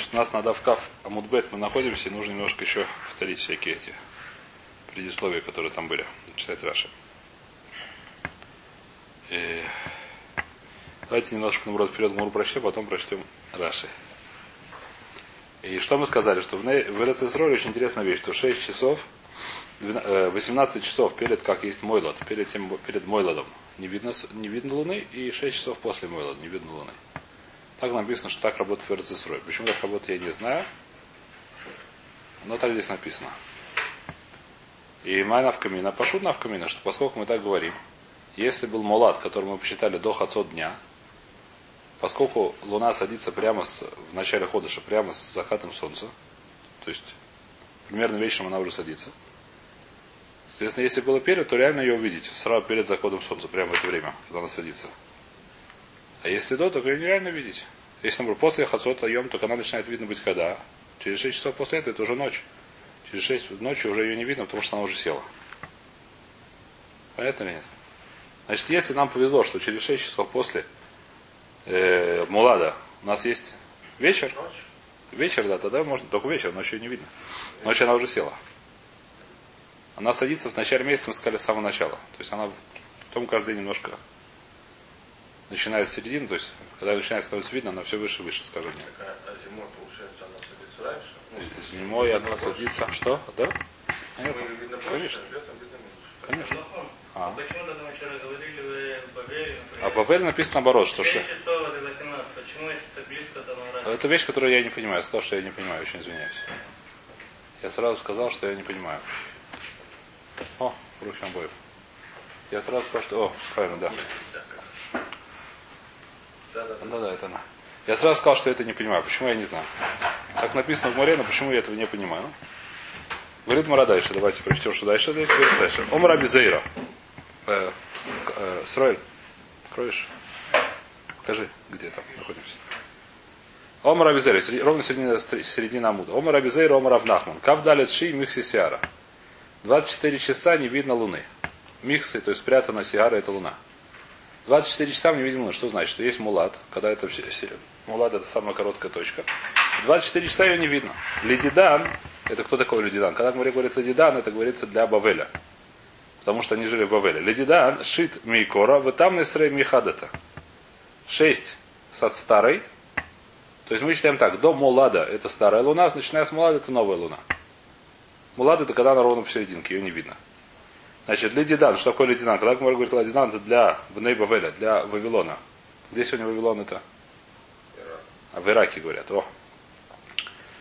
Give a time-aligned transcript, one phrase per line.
[0.00, 3.92] Значит, у нас на Давкав Амудбет мы находимся, и нужно немножко еще повторить всякие эти
[4.94, 6.06] предисловия, которые там были.
[6.36, 6.88] Читать Раши.
[9.28, 9.62] И...
[11.02, 13.88] Давайте немножко, наоборот, вперед Гмуру прочтем, потом прочтем Раши.
[15.60, 19.04] И что мы сказали, что в, Эрцесроле очень интересная вещь, что 6 часов,
[19.80, 23.46] 18 э, часов перед, как есть Мойлот, перед, тем, перед Мойлодом
[23.76, 26.92] не видно, не видно Луны, и 6 часов после Мойлода не видно Луны.
[27.80, 29.40] Так написано, что так работает в.
[29.46, 30.64] Почему так работает, я не знаю.
[32.44, 33.30] Но так здесь написано.
[35.04, 37.72] И май навкамина, пошут навкамина, что поскольку мы так говорим,
[38.36, 40.74] если был Мулат, который мы посчитали до хацот дня,
[42.00, 46.06] поскольку Луна садится прямо с, в начале ходыша, прямо с закатом солнца,
[46.84, 47.04] то есть
[47.88, 49.10] примерно вечером она уже садится,
[50.50, 53.86] Соответственно, если было перед, то реально ее увидеть сразу перед заходом солнца, прямо в это
[53.86, 54.88] время, когда она садится.
[56.22, 57.66] А если до, то ее нереально видеть.
[58.02, 60.58] Если, например, после хацота йом, то она начинает видно быть когда.
[60.98, 62.42] Через 6 часов после этого это уже ночь.
[63.10, 65.22] Через 6 ночи уже ее не видно, потому что она уже села.
[67.16, 67.64] Понятно или нет?
[68.46, 70.64] Значит, если нам повезло, что через 6 часов после
[71.66, 73.56] э, Мулада у нас есть
[73.98, 74.32] вечер,
[75.12, 77.06] вечер, да, тогда можно, только вечер, ночью ее не видно.
[77.64, 78.32] Ночью она уже села.
[79.96, 81.92] Она садится в начале месяца, мы сказали, с самого начала.
[81.92, 82.50] То есть она
[83.08, 83.98] потом каждый день немножко
[85.50, 88.72] начинает с середины, то есть когда начинает становиться видно, она все выше и выше, скажем.
[88.98, 91.70] Так, а, зимой, получается, она садится раньше?
[91.70, 92.92] Зимой она садится.
[92.92, 93.20] Что?
[93.36, 93.44] Да?
[94.18, 95.20] Видно Конечно.
[95.30, 96.26] летом видно меньше.
[96.26, 96.56] Конечно.
[97.14, 97.32] А.
[97.32, 101.22] Почему тогда вчера говорили в Бавеле, А в Бавеле написано наоборот, что 6 ши.
[101.22, 102.26] часов это 18.
[102.34, 103.86] Почему если так близко, то на раз?
[103.88, 104.98] Это вещь, которую я не понимаю.
[104.98, 106.36] Я сказал, что я не понимаю, очень извиняюсь.
[107.62, 109.00] Я сразу сказал, что я не понимаю.
[110.60, 111.50] О, Рухи обоев.
[112.50, 113.24] Я сразу сказал, что...
[113.26, 113.92] О, правильно, да.
[116.54, 117.40] Да, да, Да, да, это она.
[117.86, 119.02] Я сразу сказал, что я это не понимаю.
[119.02, 119.64] Почему я не знаю.
[120.34, 122.24] Так написано в море, но почему я этого не понимаю?
[123.46, 124.12] Говорит Мара дальше.
[124.12, 125.12] Давайте прочтем, что дальше.
[125.12, 125.84] Здесь говорит дальше.
[125.90, 126.62] Омра Бизейра.
[127.46, 127.70] Э,
[128.36, 128.98] э, Сроэль,
[129.64, 130.06] откроешь?
[131.18, 132.54] Покажи, где там находимся.
[133.82, 136.12] Омар Абизейра, ровно середина, середина Амуда.
[136.12, 137.40] Омар Абизейра, Омар Авнахман.
[137.40, 138.78] Кавдалет Ши, Михси Сиара.
[139.64, 141.22] 24 часа не видно Луны.
[141.82, 143.54] Михсы, то есть спрятана Сиара, это Луна.
[144.46, 145.52] 24 часа мы не видим Луны.
[145.52, 145.90] Что значит?
[145.90, 147.22] Что есть Мулат, когда это все,
[147.86, 149.24] Мулат это самая короткая точка.
[149.84, 150.92] 24 часа ее не видно.
[151.22, 151.86] Ледидан,
[152.28, 153.14] это кто такой Ледидан?
[153.14, 155.28] Когда говорит, говорит Ледидан, это говорится для Бавеля.
[156.20, 157.20] Потому что они жили в Бавеле.
[157.20, 160.08] Ледидан, шит мейкора, вы там несрей михадата.
[161.08, 161.56] Шесть
[161.92, 162.62] сад старой.
[163.66, 166.96] То есть мы считаем так, до Мулада это старая луна, начиная с Мулада это новая
[166.96, 167.18] луна.
[168.36, 170.16] Мулад это когда она ровно посерединке, ее не видно.
[171.10, 172.38] Значит, Ледидан, что такое Ледидан?
[172.38, 175.38] Когда Гмар говорит Ледидан, это для Бней Бавеля, для Вавилона.
[175.90, 176.80] Где сегодня Вавилон это?
[178.32, 179.10] А в Ираке говорят.
[179.10, 179.24] О.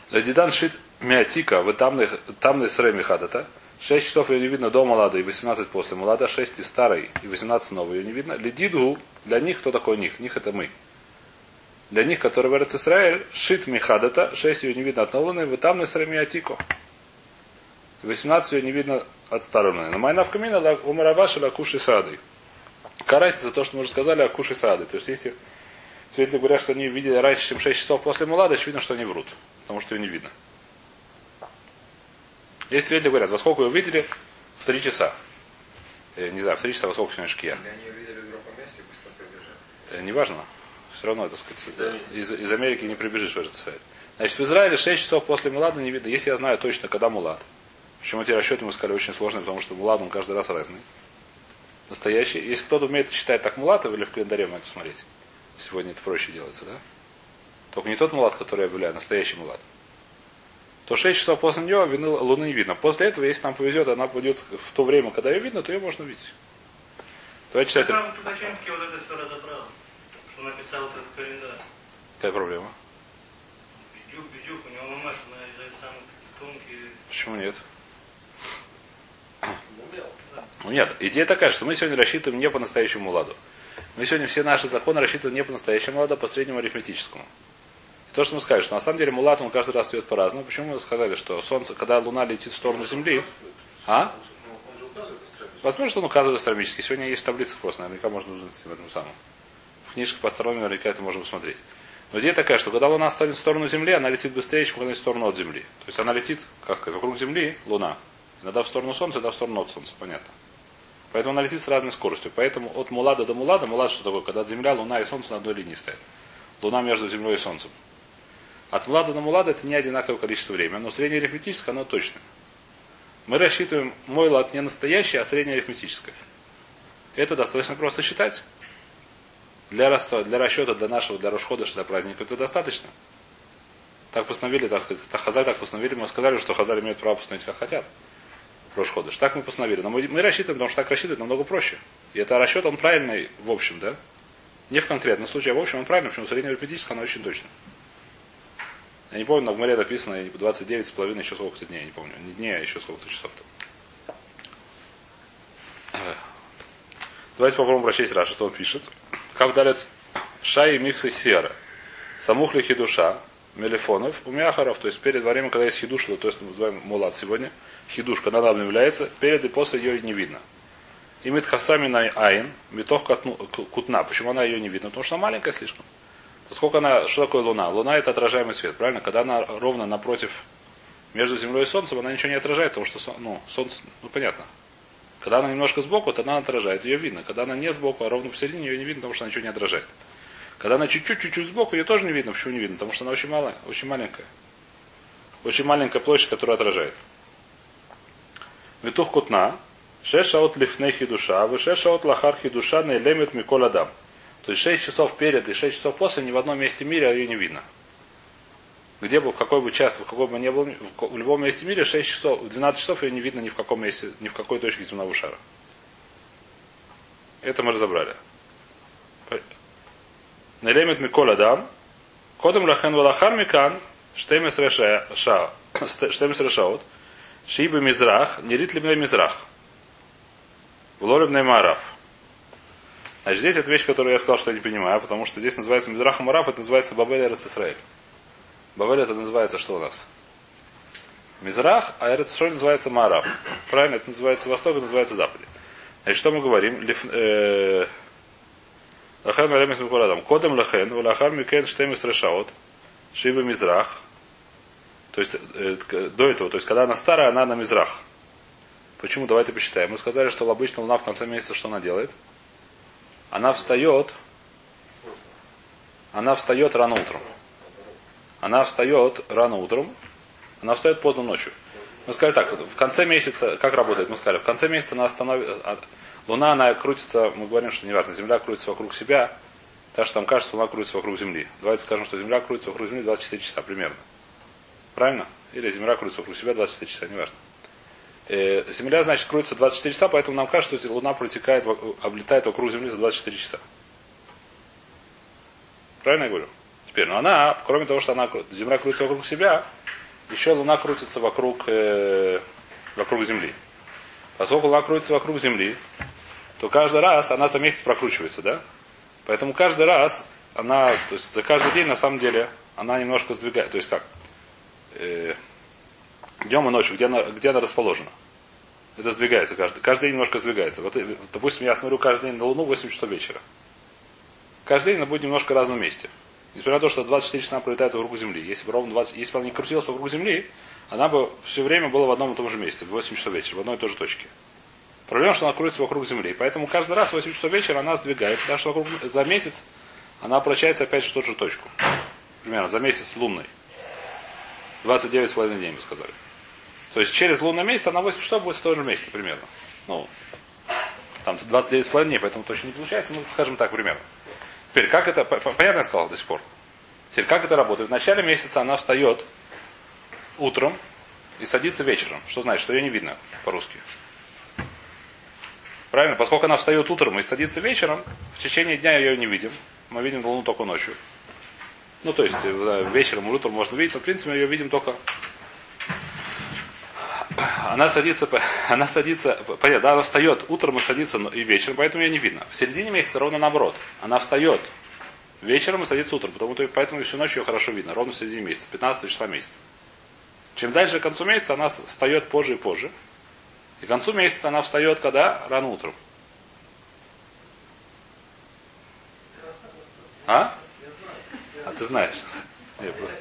[0.09, 0.71] Ледидан шит
[1.01, 1.99] миатика, вы там
[2.67, 3.45] срей михадата.
[3.79, 7.27] 6 часов ее не видно до Малада и 18 после Малада, 6 из старой и
[7.27, 8.33] 18 новой ее не видно.
[8.33, 10.19] Ледиду, для них, кто такой них?
[10.19, 10.71] Них это мы.
[11.91, 15.45] Для них, которые в Эрц Исраэль, шит михадата, 6 ее не видно от новой луны,
[15.45, 16.57] вы там срей миатико.
[18.01, 19.89] 18 ее не видно от старой луны.
[19.89, 22.19] На майна в камина умараваши лакуши сады.
[23.05, 24.85] Карайте за то, что мы уже сказали о куши сады.
[24.85, 25.33] То есть, если
[26.13, 29.27] свидетели говорят, что они видели раньше, чем 6 часов после Мулада, очевидно, что они врут.
[29.61, 30.29] Потому что ее не видно.
[32.69, 34.03] Если свидетели говорят, во сколько ее видели?
[34.57, 35.13] В 3 часа.
[36.15, 37.57] Э, не знаю, в 3 часа во сколько сегодня шкия.
[39.91, 40.43] Э, неважно.
[40.93, 43.79] Все равно, так сказать, да, из, из Америки не прибежишь в Израиль.
[44.17, 46.09] Значит, в Израиле 6 часов после Мулада не видно.
[46.09, 47.41] Если я знаю точно, когда Мулад.
[48.01, 50.79] Причем эти расчеты мы сказали очень сложные, потому что Мулад он каждый раз разный.
[51.89, 52.39] Настоящий.
[52.39, 55.05] Если кто-то умеет считать так Мулатов или в календаре мы это смотреть.
[55.57, 56.77] Сегодня это проще делается, да?
[57.71, 59.59] Только не тот Мулат, который я объявляю, а настоящий Мулат.
[60.85, 62.73] То 6 часов после нее вины- Луны не видно.
[62.75, 65.79] После этого, если нам повезет, она пойдет в то время, когда ее видно, то ее
[65.79, 66.33] можно увидеть.
[67.51, 67.87] Давайте читать.
[67.87, 69.65] Там Тухачинский вот это все разобрал,
[70.33, 71.59] что написал этот календарь.
[72.17, 72.71] Какая проблема?
[74.07, 76.01] Бедюк, бедюк, у него мамаш на из самых.
[77.07, 77.55] Почему нет?
[80.63, 83.35] Ну нет, идея такая, что мы сегодня рассчитываем не по настоящему ладу.
[83.95, 87.25] Мы сегодня все наши законы рассчитываем не по настоящему ладу, а по среднему арифметическому.
[88.11, 90.45] И то, что мы сказали, что на самом деле мулат, он каждый раз встает по-разному.
[90.45, 93.23] Почему мы сказали, что солнце, когда луна летит в сторону Земли,
[93.85, 94.13] а?
[95.61, 96.81] Возможно, что он указывает астрономически.
[96.81, 99.11] Сегодня есть таблица просто, наверняка можно узнать в этом самом.
[99.87, 101.57] В книжках по астрономии наверняка это можно посмотреть.
[102.11, 104.85] Но идея такая, что когда Луна станет в сторону Земли, она летит быстрее, чем когда
[104.87, 105.61] она в сторону от Земли.
[105.61, 107.97] То есть она летит, как сказать, вокруг Земли, Луна.
[108.41, 110.29] Иногда в сторону Солнца, иногда в сторону от Солнца, понятно.
[111.11, 112.31] Поэтому она летит с разной скоростью.
[112.35, 114.21] Поэтому от Мулада до Мулада, Мулад что такое?
[114.21, 115.99] Когда Земля, Луна и Солнце на одной линии стоят.
[116.61, 117.71] Луна между Землей и Солнцем.
[118.71, 122.21] От млада на мулада это не одинаковое количество времени, но среднеарифметическое оно точное.
[123.25, 126.13] Мы рассчитываем мой лад не настоящий, а среднеарифметическое.
[127.15, 128.43] Это достаточно просто считать.
[129.71, 132.89] Для, раста, для расчета для нашего, для расхода, для праздника это достаточно.
[134.11, 137.57] Так постановили, так сказать, Хазаль так постановили, мы сказали, что Хазаль имеет право постановить как
[137.57, 137.85] хотят.
[138.75, 139.17] Рошходыш.
[139.17, 139.81] Так мы постановили.
[139.81, 141.77] Но мы, мы рассчитываем, потому что так рассчитывать намного проще.
[142.13, 143.95] И это расчет, он правильный в общем, да?
[144.69, 147.47] Не в конкретном случае, а в общем он правильный, почему среднеарифметическое оно очень точно.
[149.11, 151.91] Я не помню, но в Гемаре написано 29 с половиной еще сколько-то дней, я не
[151.91, 152.13] помню.
[152.25, 153.45] Не дней, а еще сколько-то часов там.
[157.37, 158.83] Давайте попробуем прочесть Раши, что он пишет.
[159.33, 159.87] כ״ד
[160.41, 161.51] שעי מיכסי סיהרא.
[162.19, 163.17] סמוך לחידושה,
[163.55, 167.51] מלפניו, ומאחריו, то есть перед временем, когда есть хидуш, то есть мы называем מולד сегодня,
[167.89, 170.39] хидуш, когда она обновляется, перед и после ее не видно.
[171.23, 173.03] И מתכסה מן העין, מתוך
[173.71, 174.03] קוטנה.
[174.03, 174.89] Почему она ее не видно?
[174.89, 175.83] Потому что она маленькая слишком.
[176.47, 177.67] Поскольку она, что такое Луна?
[177.69, 179.01] Луна это отражаемый свет, правильно?
[179.01, 180.31] Когда она ровно напротив,
[181.13, 184.45] между Землей и Солнцем, она ничего не отражает, потому что ну, Солнце, ну понятно.
[185.19, 187.23] Когда она немножко сбоку, то она отражает, ее видно.
[187.25, 189.49] Когда она не сбоку, а ровно посередине, ее не видно, потому что она ничего не
[189.49, 189.85] отражает.
[190.59, 192.33] Когда она чуть-чуть, чуть-чуть сбоку, ее тоже не видно.
[192.33, 192.75] Почему не видно?
[192.75, 194.25] Потому что она очень малая, очень маленькая.
[195.45, 196.93] Очень маленькая площадь, которая отражает.
[198.83, 199.57] Витух кутна,
[200.03, 203.89] шешаот лифней хидуша, вы шешаот лахар хидуша нейлемет микол адам.
[204.45, 207.27] То есть 6 часов перед и 6 часов после ни в одном месте мира ее
[207.27, 207.63] не видно.
[208.99, 210.65] Где бы, в какой бы час, в какой бы ни был,
[210.97, 214.11] в любом месте мира 6 часов, 12 часов ее не видно ни в каком месте,
[214.19, 215.37] ни в какой точке земного шара.
[217.41, 218.13] Это мы разобрали.
[220.61, 221.67] Нелемет Миколь Адам,
[222.37, 223.79] Кодом Лахен Валахар Микан,
[224.15, 226.81] Штемес Решаот,
[227.47, 229.35] Шиба Мизрах, Нерит Либней Мизрах.
[230.99, 231.79] Влоребный Мараф.
[233.23, 235.91] Значит, здесь это вещь, которую я сказал, что я не понимаю, потому что здесь называется
[235.91, 237.77] Мизрах Мараф, это называется Бабель Эрцисраэль.
[238.75, 240.07] Бабель это называется что у нас?
[241.41, 243.25] Мизрах, а Эрцисраэль называется Мараф.
[243.69, 245.39] Правильно, это называется Восток, это называется Запад.
[246.03, 246.81] Значит, что мы говорим?
[246.81, 247.85] Лиф, э,
[249.23, 250.21] Лахен Ремес Миколадам.
[250.21, 252.47] Кодем Лахен, Валахар Микен Штемис Решаот,
[253.13, 253.99] Шиба Мизрах.
[255.11, 255.77] То есть э,
[256.15, 258.01] до этого, то есть когда она старая, она на Мизрах.
[258.99, 259.27] Почему?
[259.27, 259.91] Давайте посчитаем.
[259.91, 262.11] Мы сказали, что обычно луна в конце месяца что она делает?
[263.31, 264.13] Она встает,
[266.11, 267.21] она встает рано утром.
[268.41, 269.93] Она встает рано утром,
[270.61, 271.51] она встает поздно ночью.
[272.07, 274.09] Мы сказали так, в конце месяца, как работает?
[274.09, 275.77] Мы сказали, в конце месяца она остановится,
[276.29, 279.31] Луна, она крутится, мы говорим, что неважно, Земля крутится вокруг себя,
[279.93, 281.47] так что там кажется, Луна крутится вокруг Земли.
[281.61, 283.97] Давайте скажем, что Земля крутится вокруг Земли 24 часа примерно.
[284.93, 285.25] Правильно?
[285.53, 287.35] Или Земля крутится вокруг себя 24 часа, неважно.
[288.27, 291.65] Э, Земля, значит, крутится 24 часа, поэтому нам кажется, что Луна протекает,
[292.03, 293.59] облетает вокруг Земли за 24 часа.
[296.03, 296.47] Правильно я говорю?
[296.87, 299.65] Теперь, но она, кроме того, что она, Земля крутится вокруг себя,
[300.29, 302.39] еще Луна крутится вокруг, э,
[302.95, 303.51] вокруг Земли.
[304.37, 305.75] Поскольку Луна крутится вокруг Земли,
[306.59, 308.61] то каждый раз она за месяц прокручивается, да?
[309.25, 313.71] Поэтому каждый раз она, то есть за каждый день на самом деле она немножко сдвигает.
[313.71, 314.03] То есть как?
[314.95, 315.33] Э,
[316.45, 318.09] днем и ночью, где она, где она расположена.
[318.97, 319.79] Это сдвигается каждый.
[319.79, 320.81] Каждый день немножко сдвигается.
[320.81, 323.39] Вот, э, допустим, я смотрю каждый день на Луну в 8 часов вечера.
[324.65, 326.09] Каждый день она будет немножко в разном месте.
[326.55, 328.41] Несмотря на то, что 24 часа пролетает вокруг Земли.
[328.41, 330.45] Если бы ровно 20, если бы она не крутилась вокруг Земли,
[330.89, 333.57] она бы все время была в одном и том же месте, в 8 часов вечера,
[333.57, 334.27] в одной и той же точке.
[335.09, 336.33] Проблема, что она крутится вокруг Земли.
[336.33, 338.45] Поэтому каждый раз в 8 часов вечера она сдвигается.
[338.47, 339.63] Так вокруг, за месяц
[340.21, 341.67] она обращается опять в ту же точку.
[342.43, 343.45] Примерно за месяц лунный.
[344.83, 346.11] 29,5 дней, мы сказали.
[346.93, 349.41] То есть через лунный месяц она 8 часов будет в том же месте примерно.
[349.87, 350.07] Ну,
[351.25, 354.01] там 29,5 дней, поэтому точно не получается, ну, скажем так, примерно.
[354.71, 356.39] Теперь, как это, понятно я сказал до сих пор.
[357.09, 357.89] Теперь, как это работает?
[357.89, 359.25] В начале месяца она встает
[360.37, 360.77] утром
[361.39, 362.21] и садится вечером.
[362.27, 363.77] Что значит, что ее не видно по-русски.
[365.91, 366.15] Правильно?
[366.15, 368.03] Поскольку она встает утром и садится вечером,
[368.37, 369.51] в течение дня ее не видим.
[369.89, 370.93] Мы видим Луну только ночью.
[372.03, 374.69] Ну, то есть, да, вечером и утром можно видеть, но, в принципе, мы ее видим
[374.69, 374.95] только...
[377.65, 378.27] Она садится,
[378.69, 382.45] она садится, понятно, да, она встает утром и садится и вечером, поэтому ее не видно.
[382.49, 383.75] В середине месяца ровно наоборот.
[384.01, 384.61] Она встает
[385.41, 388.67] вечером и садится утром, потому, поэтому всю ночь ее хорошо видно, ровно в середине месяца,
[388.71, 389.59] 15 числа месяца.
[390.55, 392.91] Чем дальше к концу месяца, она встает позже и позже.
[393.81, 395.45] И к концу месяца она встает когда?
[395.49, 395.93] Рано утром.
[400.27, 400.55] А?
[401.65, 402.13] А ты знаешь.
[402.79, 403.17] Я просто...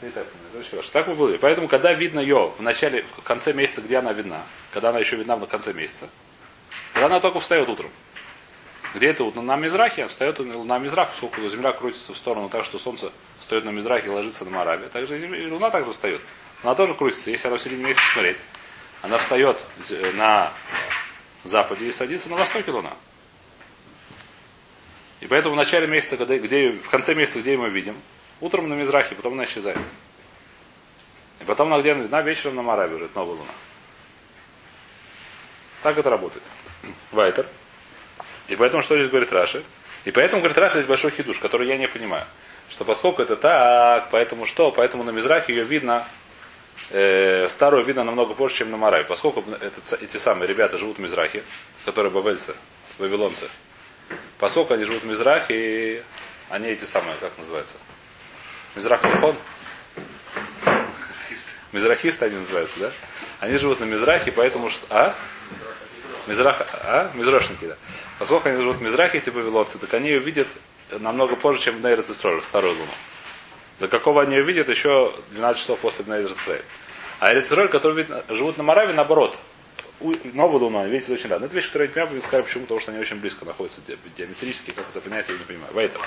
[0.00, 0.88] Ты так понимаешь.
[0.90, 1.36] Так мы были.
[1.38, 4.42] Поэтому, когда видно ее в начале, в конце месяца, где она видна,
[4.72, 6.08] когда она еще видна в конце месяца,
[6.92, 7.90] когда она только встает утром.
[8.94, 12.78] Где это вот на Мизрахе, встает на Мизрах, поскольку Земля крутится в сторону так, что
[12.78, 14.88] Солнце встает на Мизрахе и ложится на Мораве.
[14.88, 15.14] Также
[15.50, 16.20] Луна также встает.
[16.62, 17.30] Она тоже крутится.
[17.30, 18.38] Если она в середине месяца смотреть,
[19.02, 20.52] она встает з- на
[21.44, 22.94] западе и садится на востоке Луна.
[25.20, 27.96] И поэтому в начале месяца, когда, где, в конце месяца, где мы видим,
[28.40, 29.78] утром на Мизрахе, потом она исчезает.
[31.40, 33.50] И потом она где она видна, вечером на Мораве уже, новая Луна.
[35.82, 36.42] Так это работает.
[37.12, 37.46] Вайтер.
[38.48, 39.64] И поэтому что здесь говорит Раши?
[40.04, 42.24] И поэтому, говорит Раши, здесь большой хидуш, который я не понимаю.
[42.70, 44.70] Что поскольку это так, поэтому что?
[44.72, 46.06] Поэтому на Мизрахе ее видно,
[46.90, 49.04] э, старую видно намного позже, чем на Марай.
[49.04, 51.42] Поскольку это, эти самые ребята живут в Мизрахе,
[51.84, 52.54] которые бавельцы,
[52.98, 53.48] вавилонцы.
[54.38, 56.02] Поскольку они живут в Мизрахе,
[56.48, 57.78] они эти самые, как называется?
[58.74, 59.36] Мизрах Захон?
[61.72, 62.92] Мизрахисты они называются, да?
[63.40, 64.86] Они живут на Мизрахе, поэтому что...
[64.90, 65.14] А?
[66.26, 67.10] Мизрах, а?
[67.14, 67.76] Мизрошники, да.
[68.18, 70.48] Поскольку они живут в Мизрахе, эти вавилонцы, так они ее видят
[70.90, 72.10] намного позже, чем в Нейрец
[72.44, 72.90] старую луну.
[73.80, 76.48] До какого они ее видят еще 12 часов после Нейрец
[77.20, 79.38] А Эрицроль, которые живут на Мораве, наоборот.
[80.00, 81.46] Новую луну, они видят очень рано.
[81.46, 84.70] Это вещь, которую я не понимаю, почему, потому что они очень близко находятся ди- диаметрически,
[84.70, 85.72] как это понять, я не понимаю.
[85.72, 86.00] Вайтер.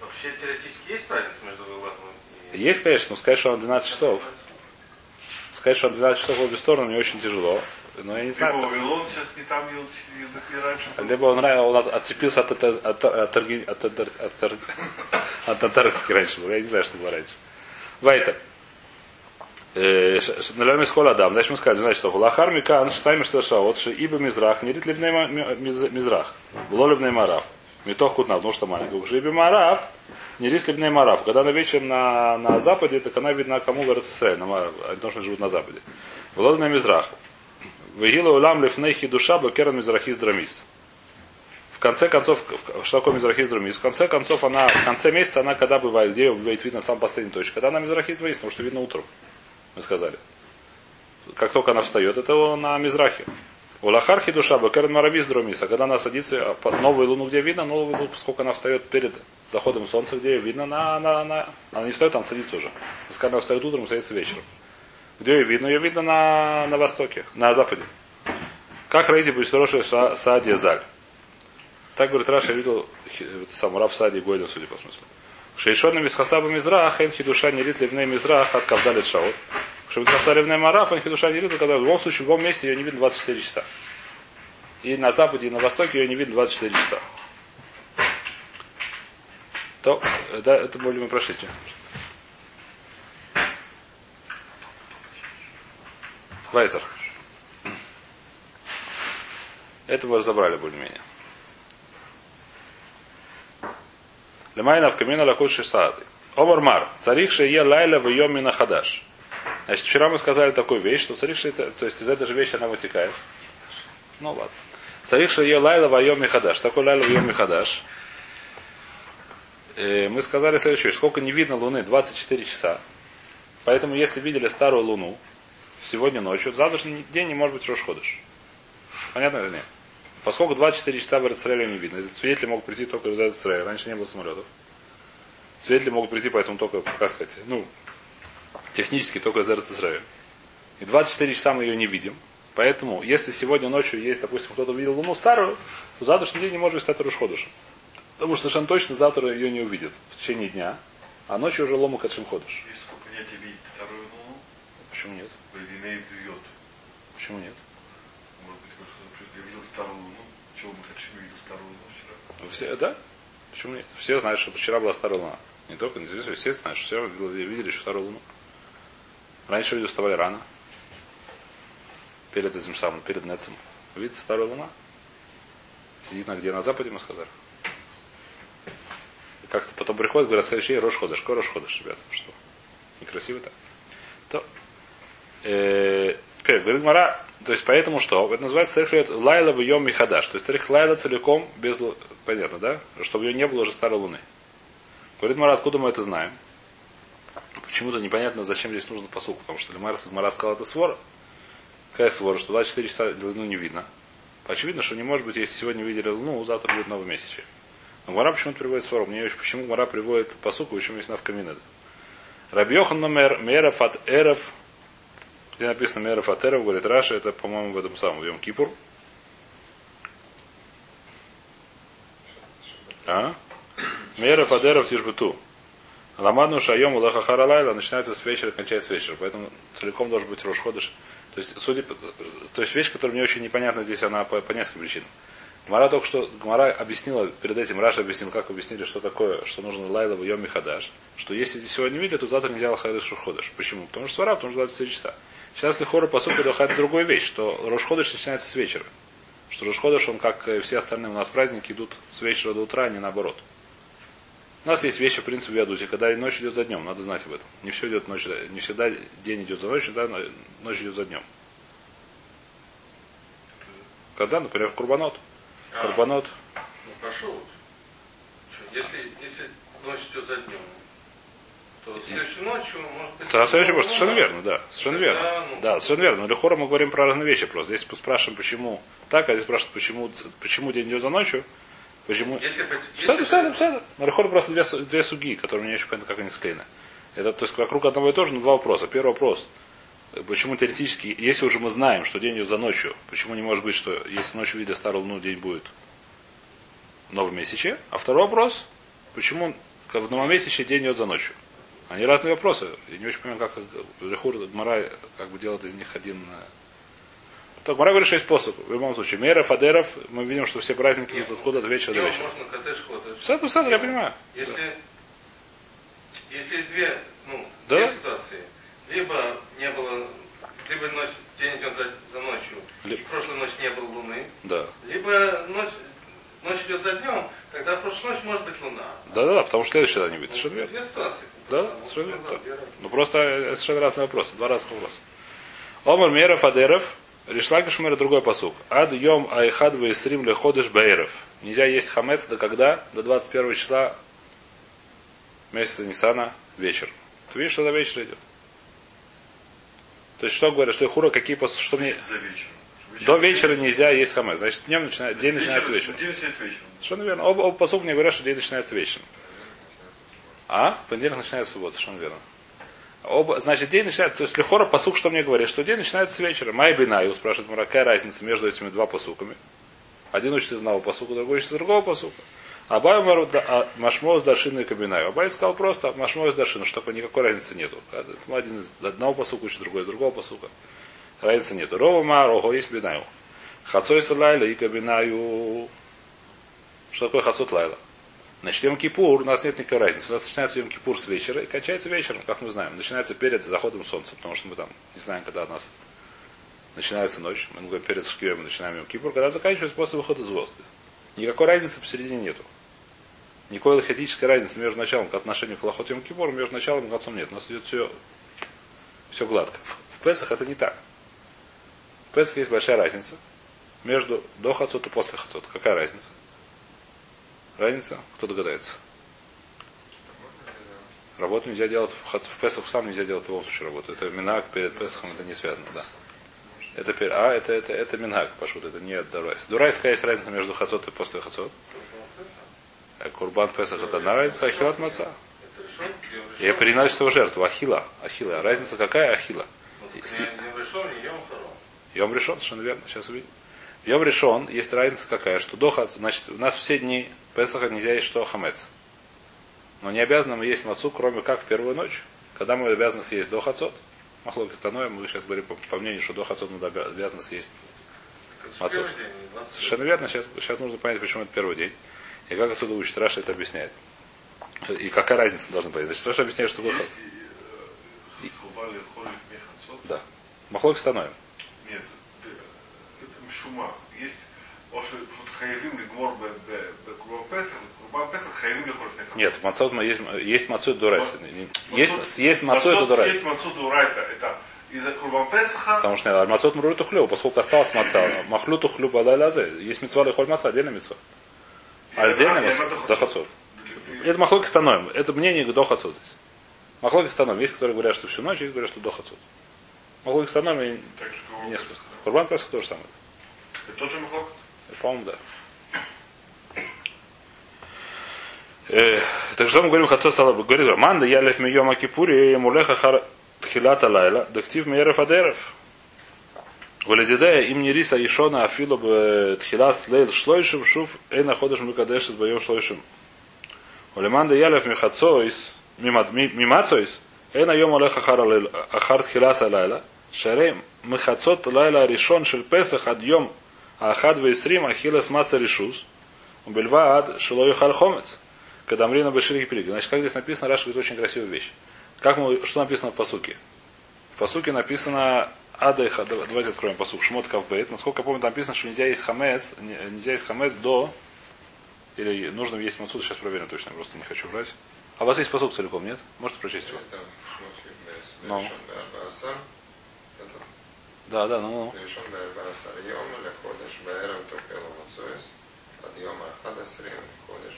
[0.00, 1.92] Вообще теоретически есть разница между Вавилоном
[2.52, 2.58] и...
[2.58, 4.22] Есть, конечно, но сказать, что он 12 часов.
[5.52, 7.60] Сказать, что он 12 часов в обе стороны, мне очень тяжело.
[8.04, 8.56] Но я не знаю.
[8.56, 9.64] Либо Вавилон сейчас не там
[10.62, 11.10] раньше.
[11.10, 14.52] Либо он, он от- отцепился от, от, от, от, от, от, от,
[15.46, 16.50] от, Антарктики раньше был.
[16.50, 17.34] Я не знаю, что было раньше.
[18.00, 18.36] Вайтер.
[19.74, 21.34] Налем из Адам.
[21.34, 25.88] Дальше мы сказали, значит, что Лахар Микан, Штайм что шаот, что ибо Мизрах, не либней
[25.90, 26.34] Мизрах,
[26.70, 27.46] было либней Марав.
[27.84, 28.96] Метох кутна, потому что маленький.
[28.96, 29.82] Уж ибо Марав,
[30.38, 31.22] не рис либней Марав.
[31.22, 35.20] Когда она вечером на, на западе, так она видна кому в РССР, на они тоже
[35.20, 35.80] живут на западе.
[36.34, 37.10] Было либней Мизрах.
[37.98, 40.66] Вегила улам лифнейхи душа бакеран Мизрахис драмис.
[41.72, 42.44] В конце концов,
[42.82, 43.76] что такое Мизрахис Друмис?
[43.76, 47.30] В конце концов, она, в конце месяца она когда бывает, где бывает видно самая последняя
[47.30, 47.54] точка?
[47.54, 49.04] Когда она Мизрахис Друмис, потому что видно утром.
[49.76, 50.18] Мы сказали.
[51.36, 53.24] Как только она встает, это на Мизрахе.
[53.80, 55.62] У Лахархи душа Бакерн Маравис Друмис.
[55.62, 59.14] А когда она садится, а новую луну где видно, новую луну, поскольку она встает перед
[59.48, 62.70] заходом солнца, где видно, на, на, на, она не встает, она садится уже.
[63.06, 64.42] Пускай она встает утром, садится вечером.
[65.20, 65.66] Где ее видно?
[65.66, 67.82] Ее видно на, на востоке, на западе.
[68.88, 70.82] Как Раиди будет хороший Саадия Заль.
[71.96, 72.88] Так говорит Раша, видел
[73.50, 75.04] сам Рав Сади Гойден, судя по смыслу.
[75.56, 79.34] Шейшоном из Хасаба Мизрах, эн хидуша не рит ливней Мизрах, от Кавдалит Шаот.
[79.88, 82.44] Что из Хаса ливней Мараф, эн хидуша не рит, когда в любом случае, в любом
[82.44, 83.64] месте ее не видно 24 часа.
[84.84, 87.00] И на западе, и на востоке ее не видно 24 часа.
[89.82, 91.34] То, э, да, это более мы прошли.
[96.52, 96.82] Вайтер.
[99.86, 101.00] Это мы разобрали более-менее.
[104.54, 106.04] Лемайна в камина лакут шисады.
[106.34, 106.88] Омар мар.
[107.00, 109.02] Царих шее лайла в йомина хадаш.
[109.66, 112.68] Значит, вчера мы сказали такую вещь, что царих то есть из этой же вещи она
[112.68, 113.12] вытекает.
[114.20, 114.50] Ну ладно.
[115.06, 116.60] Царих шее лайла в йоми хадаш.
[116.60, 117.82] Такой лайла в йоми хадаш.
[119.76, 120.98] Э, Мы сказали следующую вещь.
[120.98, 121.82] Сколько не видно Луны?
[121.82, 122.80] 24 часа.
[123.64, 125.16] Поэтому, если видели старую Луну
[125.82, 128.20] сегодня ночью, завтрашний день не может быть Рошходыш.
[129.14, 129.64] Понятно или нет?
[130.24, 133.64] Поскольку 24 часа в Израиле не видно, свидетели могут прийти только из Израиля.
[133.64, 134.44] Раньше не было самолетов.
[135.58, 137.64] Свидетели могут прийти, поэтому только, как сказать, ну,
[138.72, 140.02] технически только из Израиля.
[140.80, 142.14] И 24 часа мы ее не видим.
[142.54, 145.56] Поэтому, если сегодня ночью есть, допустим, кто-то видел Луну старую,
[145.98, 147.50] то завтрашний день не может стать Рушходышем.
[148.16, 150.76] Потому что совершенно точно завтра ее не увидит в течение дня,
[151.28, 152.64] а ночью уже лому качем ходишь.
[152.68, 154.38] Есть такое понятие видеть старую луну,
[154.90, 155.28] Почему нет?
[155.64, 156.38] Имеет вьет.
[157.14, 157.54] Почему нет?
[158.46, 160.16] Может быть, может, я видел старую луну.
[160.60, 162.50] Чего мы хотим видел старую луну вчера?
[162.50, 162.96] Все, да?
[163.50, 163.86] Почему нет?
[163.96, 165.36] Все знают, что вчера была старая луна.
[165.68, 168.20] Не только, не здесь, все знают, что все видели еще старую луну.
[169.48, 170.40] Раньше люди вставали рано.
[172.32, 173.54] Перед этим самым, перед Нецем.
[173.96, 174.68] Видите старая луна?
[176.04, 176.52] Сидит на где?
[176.52, 177.28] На западе, мы сказали.
[179.50, 181.24] Как-то потом приходят, говорят, следующий Рош ходишь.
[181.26, 182.00] Рош ходишь, ребята?
[182.10, 182.32] Что?
[183.00, 183.52] Некрасиво так.
[184.28, 184.44] То,
[185.42, 188.32] теперь, говорит Мара, то есть поэтому что?
[188.32, 190.28] Это называется царих лайла в йом михадаш.
[190.28, 192.80] То есть царих лайла целиком без лу- Понятно, да?
[193.02, 194.18] Чтобы ее не было уже старой луны.
[195.20, 196.30] Говорит Мара, откуда мы это знаем?
[197.62, 199.40] Почему-то непонятно, зачем здесь нужно посылку.
[199.40, 200.98] Потому что Мара, Мара сказал, это свора.
[201.92, 202.38] Какая свора?
[202.38, 203.84] Что 24 часа луну не видно.
[204.46, 207.36] Очевидно, что не может быть, если сегодня видели луну, завтра будет новый месяц.
[208.06, 209.06] Но Мара почему-то приводит свору.
[209.06, 211.58] Мне еще почему Мара приводит посылку, почему есть навкаминеда.
[212.50, 214.52] Рабьехан номер меров от эров,
[215.58, 218.70] где написано меров от эров, говорит Раша, это, по-моему, в этом самом в Йом Кипур.
[223.06, 223.34] А?
[224.18, 225.36] Мера Фадеров Тишбету.
[226.16, 229.16] Ламадну Шайом Улаха Харалайла начинается с вечера, кончается с вечера.
[229.18, 230.92] Поэтому целиком должен быть Рошходыш.
[231.34, 231.94] То есть, судя по-
[232.54, 235.08] то есть вещь, которая мне очень непонятна здесь, она по, по нескольким причинам.
[235.66, 239.86] Гмара только что, Гмара объяснила, перед этим Раша объяснил, как объяснили, что такое, что нужно
[239.88, 240.90] Лайла в Йоми Хадаш.
[241.16, 243.52] Что если здесь сегодня видели, то завтра нельзя Лахайдыш Рошходыш.
[243.56, 243.86] Почему?
[243.86, 245.14] Потому что свара, потому что 24 часа.
[245.58, 248.84] Сейчас Лихора по сути доходит другую вещь, что Рошходыш начинается с вечера.
[249.50, 252.84] Что Рошходыш, он как и все остальные у нас праздники идут с вечера до утра,
[252.84, 253.36] а не наоборот.
[254.64, 257.26] У нас есть вещи, в принципе, в Ядуте, когда ночь идет за днем, надо знать
[257.26, 257.46] об этом.
[257.64, 258.88] Не все идет ночь, за- не всегда
[259.24, 260.18] день идет за ночью, да, но
[260.62, 261.24] ночь идет за днем.
[264.16, 265.18] Когда, например, в Курбанот.
[265.74, 266.26] А, Курбанот.
[266.54, 267.32] Ну хорошо.
[267.32, 267.44] вот.
[268.52, 269.50] Чё, Если, если
[269.84, 270.60] ночь идет за днем,
[271.94, 273.28] то следующей ночью может быть...
[273.32, 273.86] Да, следующий вопрос.
[273.86, 274.60] ну, Совершенно верно, да.
[274.70, 275.22] Совершенно верно.
[275.22, 275.60] Да, ну.
[275.60, 276.22] Да, совершенно верно.
[276.22, 277.76] Но Лехора мы говорим про разные вещи просто.
[277.76, 281.44] Здесь спрашиваем, почему так, а здесь спрашивают, почему, почему день идет за ночью,
[282.06, 282.38] почему...
[282.38, 282.64] Если,
[282.98, 283.80] если.
[283.98, 286.64] На Лехора просто две, две суги, которые мне еще понятно, как они склеены.
[287.14, 288.86] Это, то есть, вокруг одного и того же, но два вопроса.
[288.86, 289.48] Первый вопрос.
[290.26, 293.74] Почему теоретически, если уже мы знаем, что день идет за ночью, почему не может быть,
[293.74, 295.64] что если ночью видя старую луну, день будет
[297.10, 297.78] в новом месяце?
[297.90, 298.66] А второй вопрос,
[299.14, 299.54] почему
[299.92, 301.34] в новомесяче день идет за ночью?
[301.88, 302.68] Они разные вопросы.
[302.88, 303.52] Я не очень понимаю, как
[304.00, 306.16] Лехур Гмара как бы делает из них один.
[306.30, 306.42] э,
[307.64, 308.66] Так, Гмара говорит шесть способов.
[308.66, 309.20] В любом случае.
[309.20, 312.24] Мера, Фадеров, мы видим, что все праздники идут откуда от вечера до вечера.
[312.24, 313.18] можно кадеш ходыш.
[313.22, 314.12] Саду, саду, я понимаю.
[314.34, 314.76] Если,
[316.30, 317.76] если есть две, ну, Да?
[317.78, 318.40] две ситуации,
[318.90, 320.06] либо не было,
[320.68, 324.26] либо ночь, день идет за, за ночью, Ли- и в прошлую ночь не было луны,
[324.44, 324.66] Да.
[324.86, 325.70] либо ночь,
[326.42, 328.84] ночь идет за днем, тогда в прошлую ночь может быть луна.
[329.14, 330.44] Да, да, да, потому что следующий тогда не будет.
[330.44, 330.66] Верно.
[330.66, 331.24] Две ситуации.
[331.50, 332.58] Да, Ну, совершенно разные.
[332.80, 334.36] Ну просто это совершенно разные вопросы.
[334.36, 334.98] Два разных вопроса.
[335.84, 338.54] Омар Мера Фадеров, Ришлакиш Мера другой посук.
[338.68, 341.10] Ад Йом Айхад Ваисрим Леходыш Бейров.
[341.42, 342.84] Нельзя есть хамец до когда?
[342.92, 343.96] До 21 числа
[345.52, 346.90] месяца Нисана вечер.
[347.32, 348.18] Ты видишь, что до вечера идет?
[350.18, 351.56] То есть что говорят, что хура какие пос...
[351.56, 351.94] что мне
[353.02, 354.38] до вечера нельзя есть хамец.
[354.38, 355.96] Значит, днем начинает, день начинается Вечером.
[355.98, 356.62] День начинается вечером.
[356.80, 357.24] Совершенно верно.
[357.24, 359.04] Оба, оба посук мне говорят, что день начинается вечером.
[360.48, 360.78] А?
[360.88, 362.16] Понедельник начинается суббота, совершенно верно.
[363.04, 366.18] Оба, значит, день начинается, то есть Лехора посук, что мне говорит, что день начинается с
[366.18, 366.52] вечера.
[366.52, 369.36] Май Бинаю спрашивает Мара, какая разница между этими два посуками?
[370.10, 372.20] Один учит из одного посука, другой учит из другого посука.
[372.68, 375.08] Абай Мару да- а, Машмо с Даршиной Кабинаю.
[375.08, 377.78] Абай сказал просто Машмо с Даршиной, что такое никакой разницы нету.
[378.30, 380.48] Один из одного посука учит, другой из другого посука.
[381.22, 381.78] Разницы нету.
[381.78, 383.04] Рова Ма, Рого есть Бинаю.
[383.64, 385.68] Хацой Лайла и Кабинаю.
[386.90, 387.78] Что такое Хацот Лайла?
[388.42, 390.10] Значит, Йом Кипур, у нас нет никакой разницы.
[390.10, 392.76] У нас начинается Йом Кипур с вечера и кончается вечером, как мы знаем.
[392.76, 395.72] Начинается перед заходом солнца, потому что мы там не знаем, когда у нас
[396.76, 397.48] начинается ночь.
[397.54, 400.52] Мы говорим, перед Шкием начинаем Йом Кипур, когда заканчивается после выхода звезд.
[401.16, 402.42] Никакой разницы посередине нету.
[403.50, 407.16] Никакой лохотической разницы между началом к отношению к Лохот Йом Кипур, между началом и концом
[407.16, 407.28] нет.
[407.32, 407.90] У нас идет все,
[409.10, 409.58] все гладко.
[409.98, 410.76] В Песах это не так.
[412.12, 413.16] В Песах есть большая разница
[413.82, 415.44] между до חצות и после חצות.
[415.52, 416.10] Какая разница?
[417.58, 417.98] Разница?
[418.16, 418.74] Кто догадается?
[421.18, 423.92] Работу нельзя делать в, Песах сам нельзя делать в любом случае работу.
[423.92, 425.84] Это מנהג перед Песахом, это не связано, да.
[426.76, 429.46] Это, пер- а, это, это, это מנהג, פשוט, это не דאורייתא.
[429.46, 431.50] דאורייתא, какая есть разница между חצות и после חצות?
[433.00, 435.12] Э, קרבן פסח это одна разница, אכילת מצה.
[436.38, 437.84] Я переносит его жертву, Ахила.
[438.02, 438.40] Ахила.
[438.42, 439.12] Разница какая?
[439.12, 439.44] Ахила.
[439.80, 439.88] Ну.
[441.94, 443.26] Йом решен, совершенно верно, сейчас увидим.
[443.84, 447.92] Йом решен, есть разница какая, что до Хац- значит, у нас все дни Песаха нельзя
[447.92, 448.68] есть что хамец.
[449.82, 452.02] Но не обязаны мы есть мацу, кроме как в первую ночь,
[452.36, 453.72] когда мы обязаны съесть до хацот.
[454.24, 457.50] Махлок становим, мы сейчас говорим по, по мнению, что до хацот мы обя- обязаны съесть.
[458.58, 458.76] Мацу.
[458.80, 459.54] первый день, не 20.
[459.54, 461.72] Совершенно верно, сейчас, сейчас нужно понять, почему это первый день.
[462.28, 463.72] И как отсюда учит Раша это объясняет.
[464.80, 465.86] И какая разница должна быть.
[465.86, 466.78] Значит, Раша объясняет, что Есть
[468.24, 468.30] и, э.
[469.84, 470.00] Да.
[470.50, 471.12] Махлок становим.
[473.38, 473.70] Мишума.
[473.98, 474.14] Есть
[475.38, 477.24] хаевим лигмор бе бе бе курбан
[478.10, 478.74] песах, хаевим.
[479.14, 481.14] Нет, мацот есть, есть мацу дурайс.
[481.72, 483.14] Есть, съесть мацу это дурайс.
[483.14, 484.00] Есть мацу дурайта.
[484.00, 484.36] Это
[484.72, 485.76] из-за курбан песаха.
[485.76, 488.24] Потому что нет, мацот мрут хлеб, поскольку осталось маца.
[488.28, 489.50] Махлюту хлеб адалязе.
[489.60, 490.96] Есть мецва лихоль маца, отдельная мецва.
[491.96, 493.26] А отдельная мецва до хацот.
[494.04, 494.88] Это махлоки становим.
[494.90, 496.14] Это мнение до хацот здесь.
[496.82, 497.40] Махлоки становим.
[497.40, 499.18] Есть, которые говорят, что всю ночь, есть, говорят, что до хацот.
[500.04, 501.80] Махлоки становим и несколько.
[502.04, 502.86] Курбан Песах тоже самое.
[503.68, 504.28] Это тот же махлок?
[504.80, 505.14] По-моему, да.
[508.70, 508.98] Э,
[509.36, 513.02] так что мы говорим, Хацот стало бы говорит, Манда я лех мийома кипури, мулеха хар
[513.40, 515.52] тхилата лайла, дактив мейерев адерев.
[516.84, 522.16] Валидидея им не риса ишона афило бы тхилас лейл шлойшим шуф, эй находишь мы кадешит
[522.16, 522.80] боем шлойшим
[523.94, 527.00] Улеманда ялев михацоис, мимацоис,
[527.32, 533.30] эна йом олех ахар тхиласа лайла, шарем михацот лайла решен шель песах ад йом
[533.80, 535.86] ахад вейстрим ахилас маца решус,
[536.46, 538.18] убельва ад шилой хомец.
[538.66, 539.70] Когда Амрина Беширики Пилиги.
[539.70, 541.52] Значит, как здесь написано, Раша говорит очень красивую вещь.
[542.00, 543.36] Как мы, что написано в посуке?
[544.14, 547.02] В посуке написано Ада давайте откроем посук.
[547.02, 547.70] Шмот Кавбейт.
[547.70, 550.92] Насколько я помню, там написано, что нельзя есть хамец, нельзя есть хамец до
[551.96, 554.54] или нужно есть мацуд, сейчас проверим точно, просто не хочу брать.
[554.98, 555.98] А у вас есть посук целиком, нет?
[556.20, 556.78] Можете прочесть его?
[558.28, 558.44] Ну.
[561.10, 561.50] Да, да, ну.
[561.50, 561.72] ну.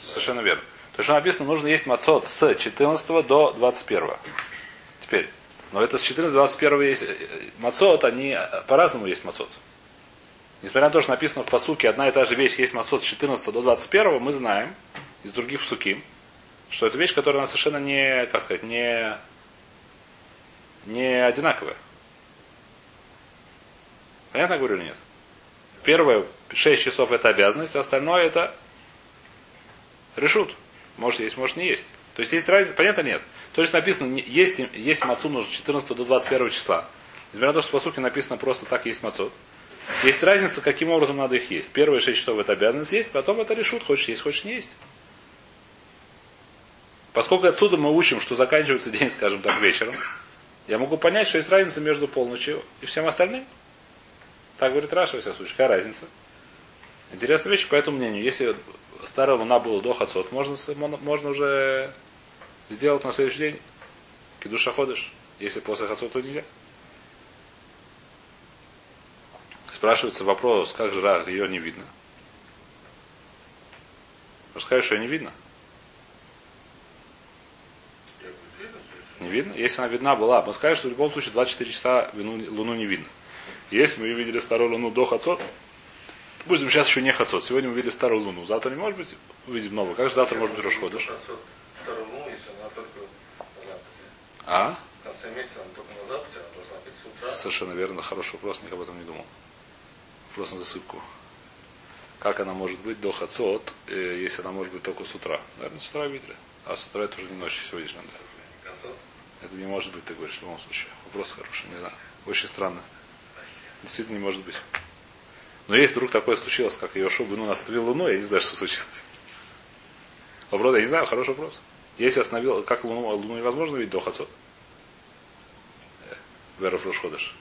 [0.03, 0.63] Совершенно верно.
[0.97, 4.11] То, что написано, нужно есть мацот с 14 до 21.
[5.01, 5.29] Теперь,
[5.73, 7.09] но это с 14 до 21 есть
[7.59, 8.37] мацот, они
[8.69, 9.49] по-разному есть мацот.
[10.63, 13.05] Несмотря на то, что написано в посуке, одна и та же вещь есть мацот с
[13.05, 14.75] 14 до 21, мы знаем
[15.25, 16.05] из других псуким,
[16.69, 19.17] что это вещь, которая совершенно не, как сказать, не,
[20.87, 21.77] не одинаковая.
[24.33, 24.97] Понятно говорю или нет?
[25.83, 28.55] Первое, 6 часов это обязанность, остальное это
[30.17, 30.55] решут.
[30.99, 31.87] Может есть, может не есть.
[32.15, 33.23] То есть есть разница, понятно нет?
[33.55, 36.87] То есть написано, есть, есть мацу нужно 14 до 21 числа.
[37.33, 39.33] Несмотря на то, что по сути написано просто так есть мацот.
[40.05, 41.71] Есть разница, каким образом надо их есть.
[41.71, 44.71] Первые 6 часов это обязанность есть, потом это решут, хочешь есть, хочешь не есть.
[47.13, 49.95] Поскольку отсюда мы учим, что заканчивается день, скажем так, вечером,
[50.69, 53.45] я могу понять, что есть разница между полночью и всем остальным.
[54.61, 55.57] Так говорит Раша, во всяком случае.
[55.57, 56.05] Какая разница?
[57.13, 58.23] Интересная вещь, по этому мнению.
[58.23, 58.55] Если
[59.03, 61.91] старая луна была до хацот, можно, можно уже
[62.69, 63.61] сделать на следующий день
[64.39, 65.15] кидуша ходишь.
[65.39, 66.45] Если после хацот, то нельзя.
[69.73, 71.85] Спрашивается вопрос, как же ее не видно?
[74.53, 75.33] Расскажешь, что ее не видно?
[79.21, 79.55] Не видно?
[79.55, 83.07] Если она видна была, мы скажем, что в любом случае 24 часа луну не видно.
[83.71, 85.41] Если мы видели старую луну до хацот,
[86.47, 87.45] Будем сейчас еще не хацот.
[87.45, 88.45] Сегодня мы увидели старую луну.
[88.45, 89.15] Завтра не может быть
[89.47, 89.95] увидим новую.
[89.95, 91.11] Как же завтра может быть Рошходыш?
[94.47, 94.77] А?
[95.01, 97.33] В конце месяца она только на западе, она должна быть с утра.
[97.33, 98.03] Совершенно верно.
[98.03, 99.25] Хороший вопрос, никогда об этом не думал.
[100.31, 101.01] Вопрос на засыпку.
[102.19, 105.41] Как она может быть до хацот, э, если она может быть только с утра?
[105.59, 106.37] Наверное, с утра видели.
[106.67, 108.03] А с утра это уже не ночь сегодняшняя.
[108.65, 108.71] Да.
[109.43, 110.89] Это не может быть, ты говоришь, в любом случае.
[111.07, 111.95] Вопрос хороший, не знаю.
[112.27, 112.81] Очень странно.
[113.83, 114.57] Действительно не может быть.
[115.69, 119.05] Но если вдруг такое случилось, как Йошуа ну остановил Луну, я не знаю, что случилось.
[120.51, 121.61] Вопрос, я не знаю, хороший вопрос.
[121.97, 124.29] Если остановил, как Луну, Луну невозможно видеть до Хацот?
[126.09, 126.15] Э,
[126.59, 127.35] Веров Рошходыш.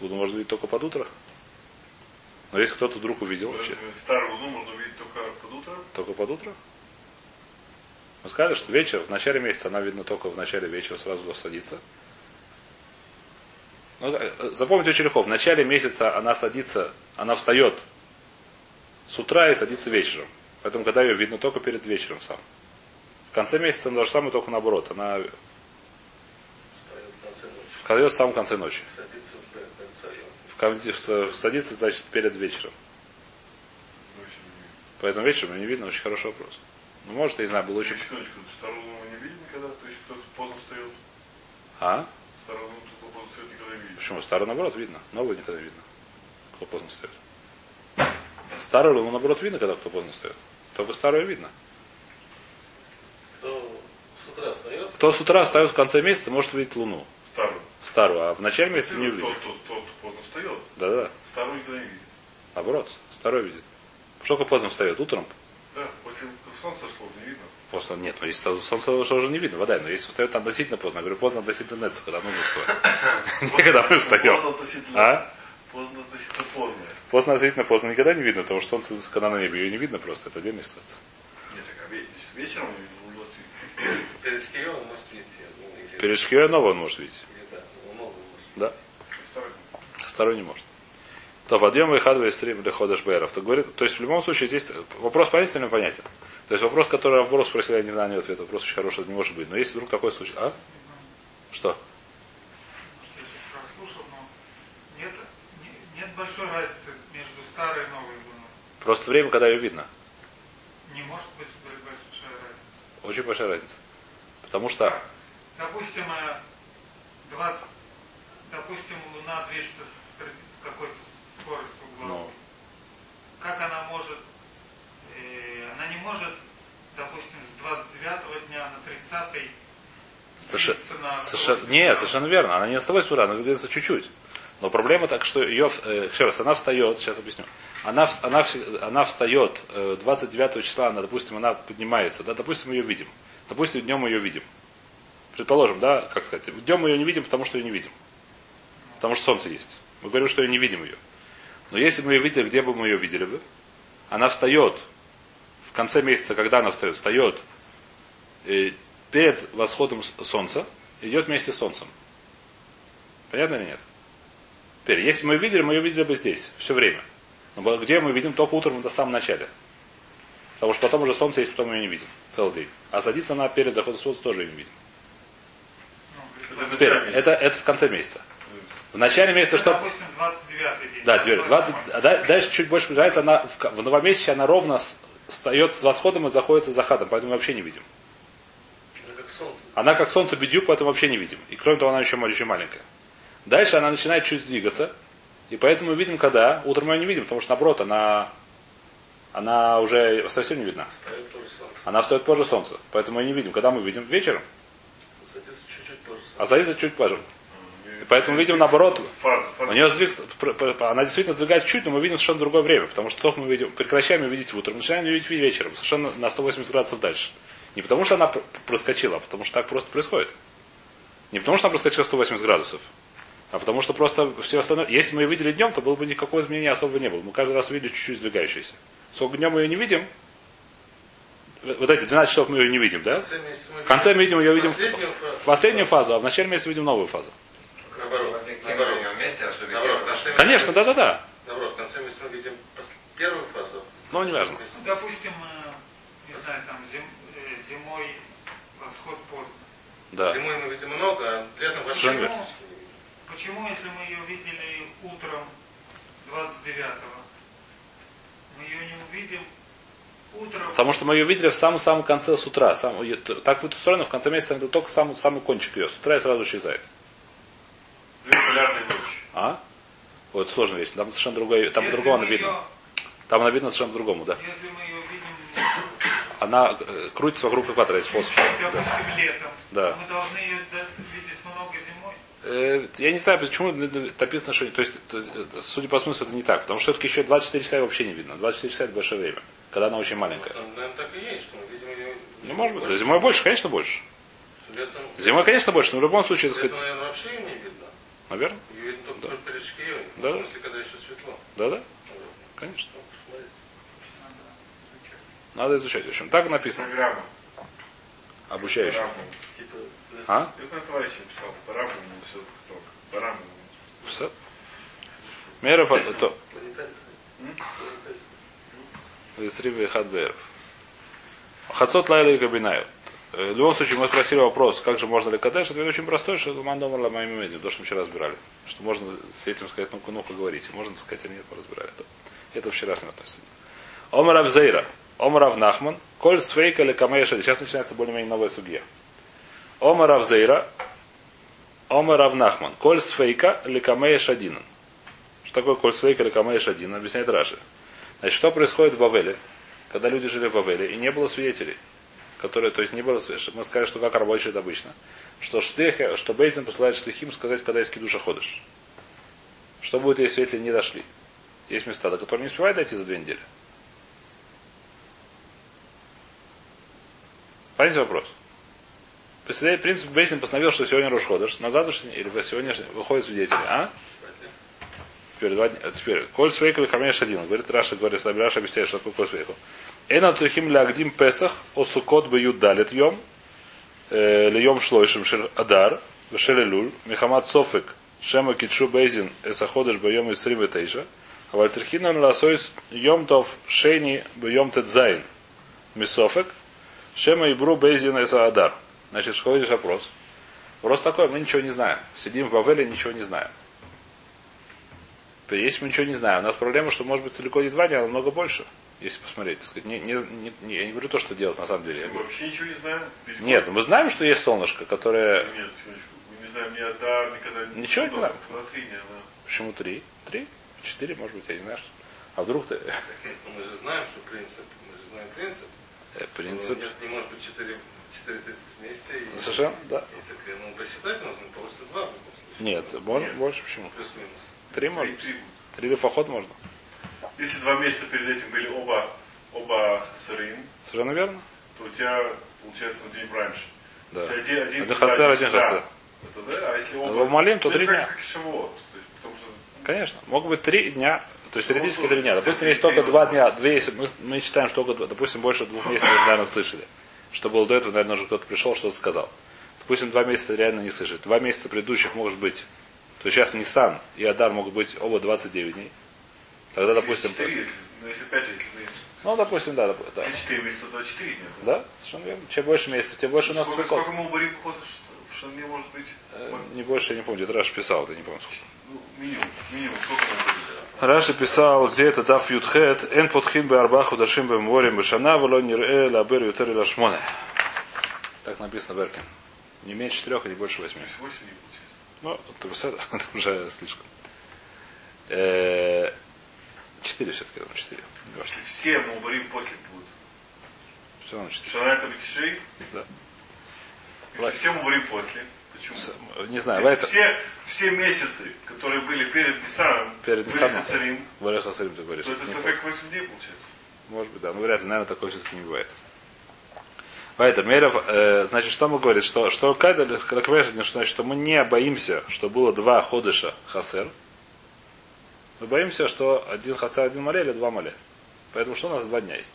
[0.00, 1.06] Луну можно видеть только под утро.
[2.52, 3.76] Но если кто-то вдруг увидел вообще.
[4.04, 5.72] Старую Луну можно увидеть только под утро?
[5.94, 6.52] Только под утро?
[8.22, 11.78] Мы сказали, что вечер, в начале месяца она видна только в начале вечера, сразу садится.
[14.00, 15.22] Ну, э, запомните очень легко.
[15.22, 17.78] В начале месяца она садится, она встает
[19.06, 20.28] с утра и садится вечером.
[20.62, 22.38] Поэтому, когда ее видно только перед вечером сам.
[23.30, 24.90] В конце месяца она то же самое, только наоборот.
[24.90, 25.20] Она
[27.80, 28.82] встает в самом конце ночи.
[30.58, 32.72] Садится, значит, перед вечером.
[35.00, 36.58] Поэтому вечером ее не видно, очень хороший вопрос.
[37.06, 37.96] Ну, может, я не знаю, был очень...
[38.58, 40.90] Старую не видно никогда, то есть кто-то поздно встает.
[41.80, 42.06] А?
[44.08, 44.22] Почему?
[44.22, 44.98] Старую наоборот видно.
[45.12, 45.82] Новую никогда видно.
[46.56, 47.12] Кто поздно встает.
[48.56, 50.34] Старую луну наоборот видно, когда кто поздно встает.
[50.74, 51.50] Только старую видно.
[53.36, 53.60] Кто
[54.24, 54.90] с утра встает?
[54.94, 57.04] Кто с утра встает в конце месяца, может видеть луну.
[57.34, 57.60] Старую.
[57.82, 59.24] Старую, а в начале месяца не увидит.
[59.24, 60.58] Тот, тот, тот поздно встает.
[60.76, 61.10] Да-да.
[61.32, 62.02] Старую никогда не видит.
[62.54, 63.64] Наоборот, старую видит.
[64.24, 64.98] Сколько поздно встает?
[65.00, 65.26] Утром?
[65.74, 66.28] Да, после
[66.62, 66.87] солнца
[67.70, 71.02] Просто нет, но если солнце уже не видно, вода, но если встает относительно поздно, я
[71.02, 72.68] говорю, поздно относительно Нецу, когда нужно встать.
[73.42, 74.56] Никогда мы встаем.
[74.94, 75.30] А?
[75.70, 76.82] Поздно относительно поздно.
[77.10, 79.98] Поздно относительно поздно никогда не видно, потому что солнце, когда на небе, ее не видно
[79.98, 80.98] просто, это отдельная ситуация.
[81.54, 82.66] Нет, так а вечером
[84.22, 86.28] Перед шкией он может видеть.
[86.28, 87.24] Перед нового он может видеть.
[88.56, 88.72] Да.
[89.98, 90.64] Второй не может.
[91.48, 93.32] То подъем и хадва стрим для ходаш бэров.
[93.32, 96.04] То, говорит, то есть в любом случае здесь вопрос понятен или понятен.
[96.46, 98.42] То есть вопрос, который вопрос спросил, я не знаю, нет ответа.
[98.42, 99.48] Вопрос очень хороший, не может быть.
[99.48, 100.34] Но если вдруг такой случай.
[100.36, 100.52] А?
[101.50, 101.74] Что?
[104.98, 105.10] Нет,
[105.96, 108.48] нет большой разницы между старой и новой луной.
[108.80, 109.86] Просто время, когда ее видно.
[110.92, 113.04] Не может быть большая разница.
[113.04, 113.78] Очень большая разница.
[114.42, 115.02] Потому что...
[115.56, 116.04] Допустим,
[117.30, 117.60] 20,
[118.50, 120.94] допустим, Луна движется с какой-то
[121.42, 122.14] скоростью главы.
[122.14, 122.30] Ну.
[123.40, 124.18] Как она может
[125.76, 126.34] она не может
[126.98, 129.50] допустим, с 29 дня на 30
[130.38, 131.12] Совершенно, цена.
[131.14, 132.56] совершенно, нет, совершенно верно.
[132.56, 134.08] Она не на 108 утра, она двигается чуть-чуть.
[134.60, 137.44] Но проблема так, что ее, э, еще раз, она встает, сейчас объясню.
[137.84, 138.44] Она, она,
[138.82, 143.08] она встает э, 29 числа, она, допустим, она поднимается, да, допустим, мы ее видим.
[143.48, 144.42] Допустим, днем ее видим.
[145.34, 147.90] Предположим, да, как сказать, днем мы ее не видим, потому что ее не видим.
[148.96, 149.78] Потому что солнце есть.
[150.02, 150.96] Мы говорим, что ее не видим ее.
[151.70, 153.40] Но если мы ее видели, где бы мы ее видели бы?
[154.08, 154.78] Она встает
[155.64, 157.42] в конце месяца, когда она встает, встает
[158.46, 158.72] э,
[159.10, 160.66] перед восходом солнца,
[161.02, 161.86] идет вместе с солнцем.
[163.30, 163.80] Понятно или нет?
[164.84, 167.02] Теперь, если мы ее видели, мы ее видели бы здесь, все время.
[167.56, 169.48] Но где мы видим только утром, это в самом начале.
[170.54, 172.06] Потому что потом уже солнце есть, потом мы ее не видим.
[172.30, 172.68] Целый день.
[172.90, 174.72] А садится она перед заходом солнца, тоже ее не видим.
[176.56, 178.22] Ну, Теперь, это, это в конце месяца.
[178.92, 179.92] В начале месяца это, что?
[180.58, 181.04] 29 день.
[181.04, 184.78] Да, теперь 20, а да- дальше чуть больше приближается, она в, в новомесяче она ровно
[185.26, 187.82] встает с восходом и заходит с захадом, поэтому мы вообще не видим.
[189.16, 189.56] Как солнце.
[189.74, 191.38] Она как солнце бедюк, поэтому вообще не видим.
[191.50, 192.82] И кроме того, она еще, еще маленькая.
[193.46, 194.90] Дальше она начинает чуть двигаться.
[195.50, 196.62] И поэтому мы видим, когда.
[196.64, 198.28] Утром мы ее не видим, потому что наоборот, она,
[199.32, 200.86] она уже совсем не видна.
[201.84, 202.76] Она встает позже солнца.
[202.92, 203.52] Поэтому мы ее не видим.
[203.52, 204.02] Когда мы видим?
[204.04, 204.42] Вечером.
[205.32, 206.20] Садится чуть-чуть позже.
[206.36, 207.18] А садится чуть позже.
[208.08, 209.00] Поэтому видим наоборот.
[209.58, 210.10] У нее сдвиг,
[210.80, 212.86] она действительно сдвигается чуть, но мы видим совершенно другое время.
[212.86, 215.72] Потому что то мы видим, прекращаем ее видеть утром, начинаем ее видеть вечером.
[215.74, 217.30] Совершенно на 180 градусов дальше.
[217.76, 220.32] Не потому что она пр- проскочила, а потому что так просто происходит.
[221.32, 222.80] Не потому что она проскочила 180 градусов,
[223.50, 224.86] а потому что просто все остальное...
[224.88, 227.20] Если мы ее видели днем, то было бы никакого изменения особо не было.
[227.20, 228.74] Мы каждый раз видели чуть-чуть сдвигающуюся.
[229.12, 230.06] Сколько днем мы ее не видим,
[231.62, 233.20] в- вот эти 12 часов мы ее не видим, да?
[233.20, 235.36] В конце мы В видим ее видим Последнюю в фазу.
[235.44, 237.30] последнюю фазу, а в начале месяца видим новую фазу.
[238.10, 238.42] Наоборот.
[238.42, 239.14] Объективно Наоборот.
[239.16, 240.10] вместе, а Наоборот, субъективно.
[240.10, 241.20] месяца- Конечно, да-да-да.
[241.46, 242.52] Наоборот, в конце месяца мы видим
[243.16, 243.84] первую фазу.
[244.12, 244.56] Но неважно.
[244.58, 247.02] Ну, допустим, э, не знаю, там зим-
[247.36, 248.06] э, зимой
[248.80, 249.52] восход поздно.
[250.12, 250.32] Да.
[250.32, 252.32] Зимой мы видим много, а летом вообще не видим.
[253.30, 255.44] Почему, если мы ее видели утром
[256.30, 257.20] 29-го,
[258.58, 259.40] мы ее не увидим
[260.34, 260.68] утром?
[260.70, 262.74] Потому что мы ее видели в самом-самом конце с утра.
[262.74, 262.96] Сам,
[263.44, 265.88] так будет устроено, в конце месяца это только самый, самый кончик ее.
[265.88, 266.80] С утра и сразу исчезает.
[268.48, 268.98] Полярные ночи.
[269.34, 269.60] А?
[270.32, 270.90] Вот сложная вещь.
[270.90, 272.46] Там совершенно другое, там Если по-другому она видно.
[272.46, 272.60] ее-
[273.28, 274.34] Там она видно совершенно по-другому, да.
[274.40, 275.64] Если мы ее видим,
[276.40, 278.34] Она э, крутится вокруг экватора, есть способ.
[278.36, 279.96] допустим, летом, Да.
[280.00, 280.58] мы должны ее
[281.14, 282.14] видеть много зимой.
[282.44, 284.66] Э, Я не знаю, почему написано, что...
[284.70, 286.62] То есть, это, судя по смыслу, это не так.
[286.62, 288.36] Потому что все-таки еще 24 часа вообще не видно.
[288.36, 289.42] 24 часа это большое время.
[289.70, 290.50] Когда она очень маленькая.
[290.54, 292.14] Там, наверное, так и есть, что мы видим ее...
[292.44, 292.84] Ну, может быть.
[292.84, 292.98] Больше.
[292.98, 294.00] зимой больше, конечно, больше.
[294.74, 297.54] Летом, Зимой, конечно, больше, но в любом случае, так летом, сказать, наверное, вообще ее не
[297.54, 297.86] видно.
[298.30, 298.60] Наверное.
[298.74, 300.06] Ее видно только перед шкией.
[300.16, 300.32] Да.
[300.32, 301.38] В смысле, когда еще светло.
[301.56, 301.82] Да-да,
[302.56, 302.90] конечно.
[302.94, 303.38] Ну.
[305.54, 306.04] Надо изучать.
[306.04, 306.86] В общем, так написано.
[306.86, 307.22] Программа.
[308.48, 309.00] Обучающий.
[309.56, 309.76] Типа,
[310.26, 310.52] А?
[310.58, 311.54] Это на товарищ написал.
[311.66, 311.90] Программу,
[312.28, 312.38] все
[312.68, 312.82] только.
[313.10, 313.40] Программу.
[314.06, 314.30] Все.
[315.60, 316.38] Мера то.
[319.36, 320.36] Весрибы хадберов.
[321.70, 322.86] Хацот лайла и габинаю.
[323.32, 325.70] Э, В любом случае, мы спросили вопрос, как же можно ли кадеш.
[325.70, 328.34] Ответ очень простой, что это мандомар ла моим медиум, то, что мы вчера разбирали.
[328.66, 330.70] Что можно с этим сказать, ну-ка, ну-ка, говорите.
[330.72, 331.90] Можно сказать, или нет, разбирали.
[331.96, 332.04] То.
[332.54, 333.40] Это вчера с ним относится.
[334.10, 334.86] Омар Авзейра.
[335.18, 335.96] Омар Авнахман.
[336.18, 337.40] Коль свейка или камеша.
[337.42, 338.80] Сейчас начинается более-менее новая судья.
[339.80, 340.66] Омар Авзейра.
[341.88, 342.72] Омар Авнахман.
[342.78, 344.62] Коль свейка или камеша один.
[345.44, 346.94] Что такое коль свейка или камеша один?
[346.94, 347.58] Объясняет Раши.
[348.20, 349.36] Значит, что происходит в Вавеле,
[349.92, 351.76] когда люди жили в Вавеле, и не было свидетелей,
[352.38, 353.20] которые, то есть не было.
[353.54, 354.92] Мы сказали, что как работает обычно,
[355.40, 358.62] что, шлихи, что Бейзин посылает шлихим сказать, когда есть кидуша ходишь.
[359.80, 361.02] Что будет, если свидетели не дошли?
[361.68, 363.40] Есть места, до которых не успевают дойти за две недели.
[367.76, 368.24] Понимаете вопрос?
[369.44, 373.90] Представляете, принцип Бейсин постановил, что сегодня Рушходыш, на завтрашний или сегодня выходит свидетель, а?
[375.34, 377.46] Теперь, два дня, теперь, коль свейку хамеш один.
[377.46, 379.54] Говорит Раша, говорит, Раша объясняет, что такое коль свейку.
[380.10, 383.20] Эна цухим лагдим песах, осукот бы юдалит йом,
[384.10, 391.04] льем шлойшим шер адар, вешелелюль, михамад софик, шема китшу бейзин, эсаходыш бьем из срим тейша,
[391.52, 395.22] вальтерхинан ласойс йом тов шейни бьем тедзайн,
[395.94, 396.46] мисофик,
[397.14, 398.74] шема ибру бейзин эса адар.
[399.10, 400.10] Значит, что видишь вопрос?
[400.80, 401.98] Вопрос такой, мы ничего не знаем.
[402.16, 403.50] Сидим в Вавеле, ничего не знаем.
[405.50, 407.98] Если мы ничего не знаем, у нас проблема, что может быть целиком не два дня,
[407.98, 408.64] а намного больше.
[409.00, 409.84] Если посмотреть, так сказать.
[409.88, 412.00] Не, не, не, не- я не говорю то, что делать на самом деле.
[412.06, 413.02] Мы говорю, вообще ничего не знаем.
[413.26, 415.44] Без нет, мы знаем, что есть солнышко, которое...
[415.54, 415.92] Нет, мы
[416.46, 418.34] не знаем ни Адар, никогда Ничего не знаем.
[418.50, 419.20] Смотри, не, она.
[419.44, 420.02] Почему три?
[420.26, 420.46] Три?
[420.82, 421.78] Четыре, может быть, я не знаю.
[422.34, 422.74] А вдруг ты...
[422.74, 425.66] Ну, Мы же знаем, что принцип, мы же знаем принцип.
[426.14, 426.78] Э, Принцип.
[426.78, 427.74] Нет, не может быть 4,
[428.26, 428.40] 4.30
[428.80, 429.12] вместе.
[429.32, 429.98] И, Совершенно, да.
[429.98, 432.66] и так, э, ну, посчитать нужно, получится 2 в любом случае.
[432.66, 433.90] Нет, можно больше, почему?
[433.90, 434.30] Плюс-минус.
[434.72, 435.16] Три Три, можно.
[435.16, 435.42] три будет.
[435.76, 436.48] Три лифоход можно.
[437.38, 439.10] Если два месяца перед этим были оба,
[439.52, 441.40] оба сырым, Совершенно верно?
[441.78, 442.20] то у тебя
[442.62, 443.62] получается на день раньше.
[444.12, 444.22] Да.
[444.24, 445.82] Один, один, Один хасер, один хасер.
[446.34, 447.24] Это да, а если А оба...
[447.24, 448.08] в Малим, то это три дня.
[448.32, 448.74] шавуот.
[448.92, 449.46] То есть, потому что
[449.84, 450.20] Конечно.
[450.26, 451.24] Могут быть три дня.
[451.52, 452.34] То есть теоретически Ну, три дня.
[452.34, 453.50] Допустим, есть только два дня.
[453.52, 456.84] Две, если мы, мы считаем, что только, два- допустим, больше двух месяцев, наверное, слышали.
[457.32, 459.30] Что было до этого, наверное, уже кто-то пришел, что-то сказал.
[459.80, 461.22] Допустим, два месяца реально не слышит.
[461.22, 462.66] Два месяца предыдущих может быть,
[463.22, 465.90] то есть сейчас Nissan и Адар могут быть оба 29 дней.
[466.78, 468.86] Тогда, допустим, Четыре, если- ну, если опять же, если мы...
[469.24, 470.24] ну, допустим, да, доп- да.
[470.26, 471.44] если Четыре месяца, то 24 дня.
[471.62, 472.42] Да, совершенно верно.
[472.48, 474.76] Чем больше месяцев, тем больше у нас Сколько, сколько мы уборим похода
[475.28, 476.06] в Шане может быть?
[476.76, 478.60] Не больше, я не помню, где Раш писал, это не помню сколько.
[478.90, 480.24] Ну, минимум, минимум, сколько?
[481.00, 485.36] Раши писал, где это Даф Ютхет, Эн подхин бы арбаху дашим бы морем бы шана,
[485.36, 487.18] вело нирэ лабер ютер лашмоне.
[488.44, 489.22] Так написано в Эркин.
[489.82, 491.02] Не меньше трех и не больше восьми.
[491.18, 491.96] Восемь не получается.
[492.22, 494.06] Ну, это уже- это уже слишком.
[497.02, 498.02] Четыре все-таки, четыре.
[498.26, 498.56] Не важно.
[498.64, 500.06] Все мы уборим после будут.
[501.24, 501.70] Все равно четыре.
[501.72, 502.60] Шана это Бекшей.
[502.92, 503.04] Да.
[504.38, 505.44] Если все мы уборим после.
[505.72, 506.46] Почему?
[506.48, 510.82] Не знаю, это все, все месяцы, которые были перед Нисаном, Перед были Ниссаном.
[510.82, 512.24] Хацарим, Валех Хасарим ты говоришь.
[512.24, 513.66] то это Сафек 8 дней получается.
[514.08, 514.52] Может быть, да.
[514.52, 515.88] Ну, вряд ли, наверное, такое все-таки не бывает.
[517.36, 519.22] Поэтому, Меров, э, значит, что мы говорим?
[519.22, 523.54] Что, что Кайдаль, когда говоришь, что, значит, что мы не боимся, что было два ходыша
[523.66, 524.08] хасер.
[525.60, 527.92] Мы боимся, что один хасер, один мале или два мале.
[528.52, 529.52] Поэтому что у нас два дня есть?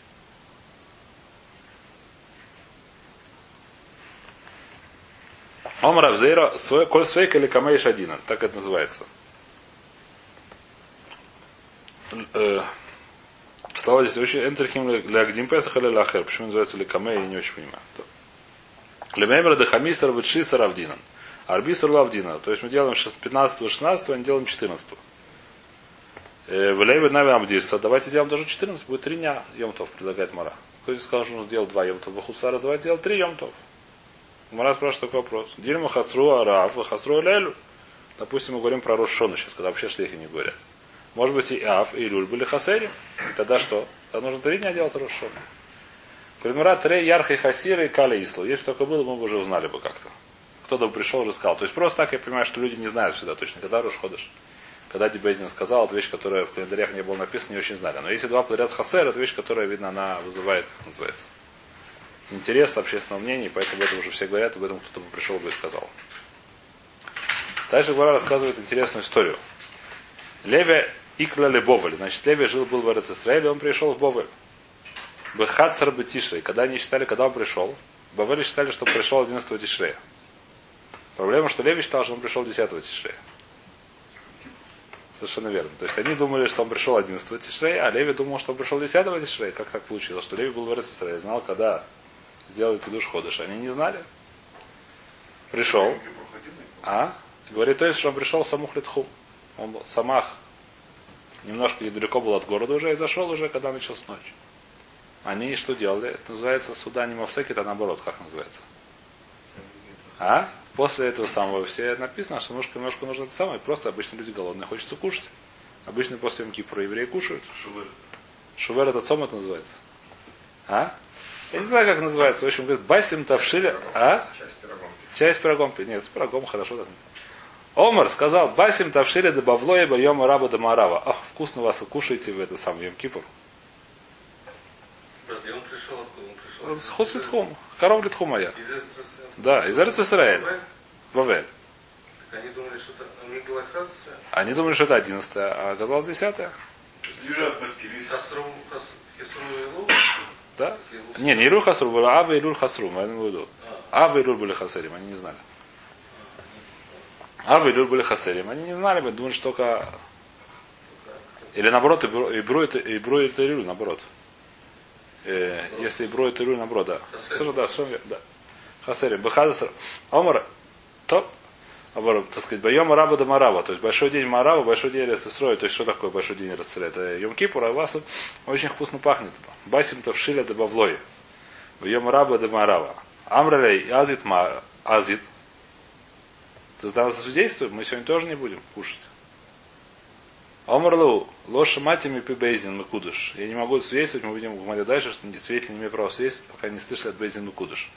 [5.82, 9.06] Омар Авзейро, свой- коль свейк или камейш один, так это называется.
[12.34, 12.62] Э,
[13.76, 16.24] Слова здесь очень энтерхим для Агдим Песах или Лахер.
[16.24, 17.80] Почему называется Лекаме, я не очень понимаю.
[19.16, 21.00] Лемеймер де Хамисар Витшисар Авдинан.
[21.48, 22.40] Арбисар Лавдина.
[22.40, 24.90] То есть мы делаем 15-16, а не делаем 14.
[26.48, 27.80] Влейбер Нави Амдиса.
[27.80, 30.54] Давайте сделаем даже 14, будет 3 дня Йомтов, предлагает Мара.
[30.84, 32.14] Кто здесь сказал, что нужно сделать 2 Йомтов?
[32.14, 33.50] Вахусара, давайте сделать 3 Йомтов.
[34.52, 35.54] Мара спрашивает такой вопрос.
[35.58, 37.56] Дильма Хастру Арав, Хастру Лелю.
[38.20, 40.54] Допустим, мы говорим про Рошону сейчас, когда вообще шлихи не говорят.
[41.16, 42.90] Может быть, и Аф, и Люль были Хасери.
[43.32, 43.88] И тогда что?
[44.12, 45.32] Тогда нужно три дня делать Рошону.
[46.42, 48.44] Кульмира Трей, Ярха и Хасира и Кали Ислу.
[48.44, 50.10] Если бы такое было, мы бы уже узнали бы как-то.
[50.66, 51.56] Кто-то бы пришел и сказал.
[51.56, 54.30] То есть просто так я понимаю, что люди не знают всегда точно, когда Рош ходишь.
[54.94, 57.98] Когда Дебезин сказал, это вещь, которая в календарях не было написана, не очень знали.
[57.98, 61.26] Но если два подряд Хасер, это вещь, которая, видно, она вызывает, называется,
[62.30, 65.50] интерес общественного мнения, поэтому об этом уже все говорят, об этом кто-то бы пришел бы
[65.50, 65.90] и сказал.
[67.72, 69.36] Дальше Гвара рассказывает интересную историю.
[70.44, 71.96] Леве Икла Лебовель.
[71.96, 74.28] Значит, Леве жил был в Эрцисраиле, он пришел в Бовель.
[75.34, 76.44] Бехацар Бетишрей.
[76.44, 77.76] Когда они считали, когда он пришел,
[78.14, 79.98] в Бавеле считали, что пришел 11 Тишрея.
[81.18, 83.16] Проблема, что Леви считал, что он пришел 10 Тишрея.
[85.28, 85.72] Совершенно верно.
[85.80, 88.80] То есть они думали, что он пришел 11 Тишрея, а Леви думал, что он пришел
[88.80, 89.52] 10 Тишрея.
[89.52, 90.26] Как так получилось?
[90.26, 91.84] Что Леви был в Эрцисраиле, знал, когда
[92.50, 93.40] сделали кидуш ходыш.
[93.40, 94.04] Они не знали.
[95.52, 95.98] Пришел.
[96.82, 97.14] А?
[97.52, 99.06] Говорит, то есть, что он пришел самух литху.
[99.58, 100.36] Он был самах
[101.46, 104.34] немножко недалеко был от города уже и зашел уже, когда началась ночь.
[105.24, 106.12] Они что делали?
[106.12, 108.62] Это называется суда не мавсекет, а наоборот, как называется?
[110.24, 110.50] А?
[110.76, 113.60] После этого самого все написано, что немножко, немножко нужно это самое.
[113.60, 115.30] Просто обычно люди голодные, хочется кушать.
[115.86, 117.44] Обычно после Мкипра евреи кушают.
[117.62, 117.86] Шувер.
[118.56, 119.78] Шувер это цом это называется.
[120.68, 120.96] А?
[121.52, 122.46] Я не знаю, как называется.
[122.46, 123.76] В общем, говорит, басим тавшили.
[123.94, 124.26] А?
[124.40, 124.88] Часть пирогом.
[125.14, 125.74] Часть пирогом.
[125.80, 126.78] Нет, с пирогом хорошо.
[126.78, 126.88] Так.
[127.76, 131.04] Омар сказал, басим тавшили да бавлоя байома раба да марава.
[131.06, 133.24] Ах, вкусно вас и кушаете в это самое Йом Кипур.
[135.28, 136.28] Подожди, он пришел откуда?
[136.30, 136.80] Он пришел?
[136.80, 137.56] С Хоситхум.
[137.78, 138.52] Коров моя.
[138.52, 138.70] Из.
[139.38, 140.44] Да, из Эрц Исраэль.
[141.14, 141.46] Вавель.
[142.32, 143.44] Так они думали, что это у них.
[144.32, 146.36] Они думали, что это 11 а оказалось 10
[147.28, 148.08] Лежат постелись.
[148.08, 149.88] Хасру, Хас- Хесру и Лу.
[150.58, 150.78] Да?
[151.18, 153.50] Не, не Илюль Хасру, было Ава и Илюль Хасру, я имею в виду.
[153.92, 155.38] Ава и Илюль были Хасерим, они не знали.
[157.46, 159.88] Ава и Илюль были Хасерим, они не знали, мы думали, что только...
[161.56, 164.00] Или наоборот, Ибру, Ибру это, Ибру это Илюль, наоборот.
[165.26, 167.02] Э, если Ибру это Илюль, наоборот, да.
[168.06, 168.20] Да, да.
[168.86, 169.22] Хасерим.
[169.22, 169.70] Бехазасар.
[170.12, 170.46] Омар,
[171.08, 171.28] топ.
[171.96, 175.56] Наоборот, так сказать, Байом Араба до Марава, то есть большой день Марава, большой день Рецестроя,
[175.56, 176.90] то есть что такое большой день Рецестроя?
[176.90, 178.02] Это Йом Кипур, а у вас он
[178.48, 179.30] очень вкусно пахнет.
[179.68, 180.98] Басим то вшиля до Бавлоя.
[181.80, 182.96] Байом Араба до Марава.
[183.26, 185.22] Амралей Азит Ма Азит.
[186.82, 189.00] Тогда свидетельствуем, мы сегодня тоже не будем кушать.
[190.66, 193.34] Омрлу, лоша матими пибейзин мы кудыш.
[193.38, 196.70] Я не могу свидетельствовать, мы будем говорить дальше, что свидетель не имеет права свидетельствовать, пока
[196.70, 197.90] не слышали от бейзин мы кудыш.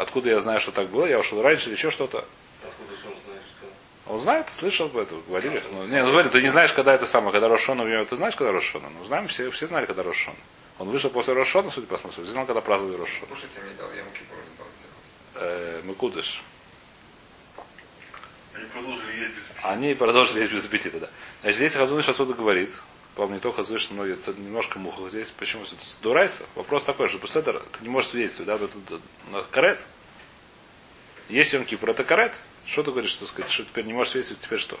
[0.00, 1.04] Откуда я знаю, что так было?
[1.04, 2.24] Я ушел раньше или еще что-то.
[2.62, 4.12] Откуда он знает, что...
[4.12, 5.62] Он знает, слышал об этом, говорили.
[5.70, 8.50] Ну, не, ну ты не знаешь, когда это самое, когда Рошона умеет, ты знаешь, когда
[8.50, 8.88] Рошона?
[8.88, 10.38] Ну, знаем, все, все знали, когда Рошона.
[10.78, 13.26] Он вышел после Рошона, судя по смыслу, знал, когда праздновали Рошона.
[13.26, 14.94] Слушайте, мне дал, я ему кипур не дал сделать.
[15.34, 15.80] Э.
[18.54, 21.10] Они продолжили есть без Они продолжили есть без аппетита, да.
[21.42, 22.70] Значит, здесь Хазуныш отсюда говорит,
[23.14, 25.30] по-моему, не только Хазуныш, но многие, это немножко муха здесь.
[25.32, 25.64] Почему?
[26.02, 26.44] Дурайса.
[26.54, 29.00] Вопрос такой, что Беседер, ты не можешь свидетельствовать, да, это, это,
[29.30, 29.84] на карет.
[31.28, 32.40] Есть Йом Кипр, это карет.
[32.66, 34.78] Что ты говоришь, что, сказать, что теперь не можешь свидетельствовать, теперь что?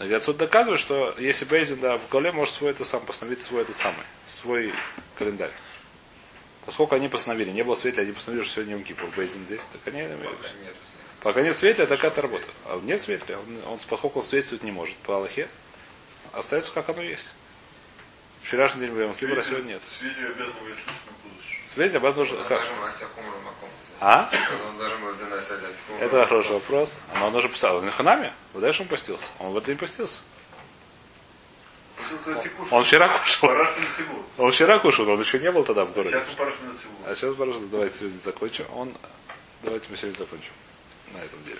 [0.00, 3.62] И отсюда доказывает, что если Бейзин, да, в Гале может свой это сам постановить свой
[3.62, 4.72] этот самый, свой
[5.16, 5.50] календарь.
[6.64, 9.80] Поскольку они постановили, не было свидетеля, они постановили, что сегодня Йом Кипр, Бейзин здесь, так
[9.86, 10.76] они Пока нет.
[11.20, 12.46] Пока нет свидетеля, такая работа.
[12.66, 15.48] А нет свидетеля, он, он поскольку он свидетельствовать не может по Аллахе,
[16.38, 17.34] остается как оно есть.
[18.42, 19.82] Вчерашний день Йом Кипра, а сегодня нет.
[19.98, 21.62] Свидетель обязан выяснить на будущее.
[21.64, 22.48] Свидетель обязан Он должен...
[22.48, 22.62] как?
[24.00, 24.30] А?
[26.00, 26.98] Это хороший вопрос.
[27.16, 27.76] Но он уже писал.
[27.78, 28.32] Он на ханаме.
[28.54, 29.30] Вы дальше он постился.
[29.38, 30.22] Он в этот день постился.
[32.70, 33.50] Он вчера кушал.
[34.38, 36.10] Он вчера кушал, он еще не был тогда в городе.
[36.10, 36.94] Сейчас цигу.
[37.06, 38.64] А сейчас, пожалуйста, давайте сегодня закончим.
[38.72, 38.96] Он...
[39.62, 40.52] Давайте мы сегодня закончим.
[41.12, 41.58] На этом деле.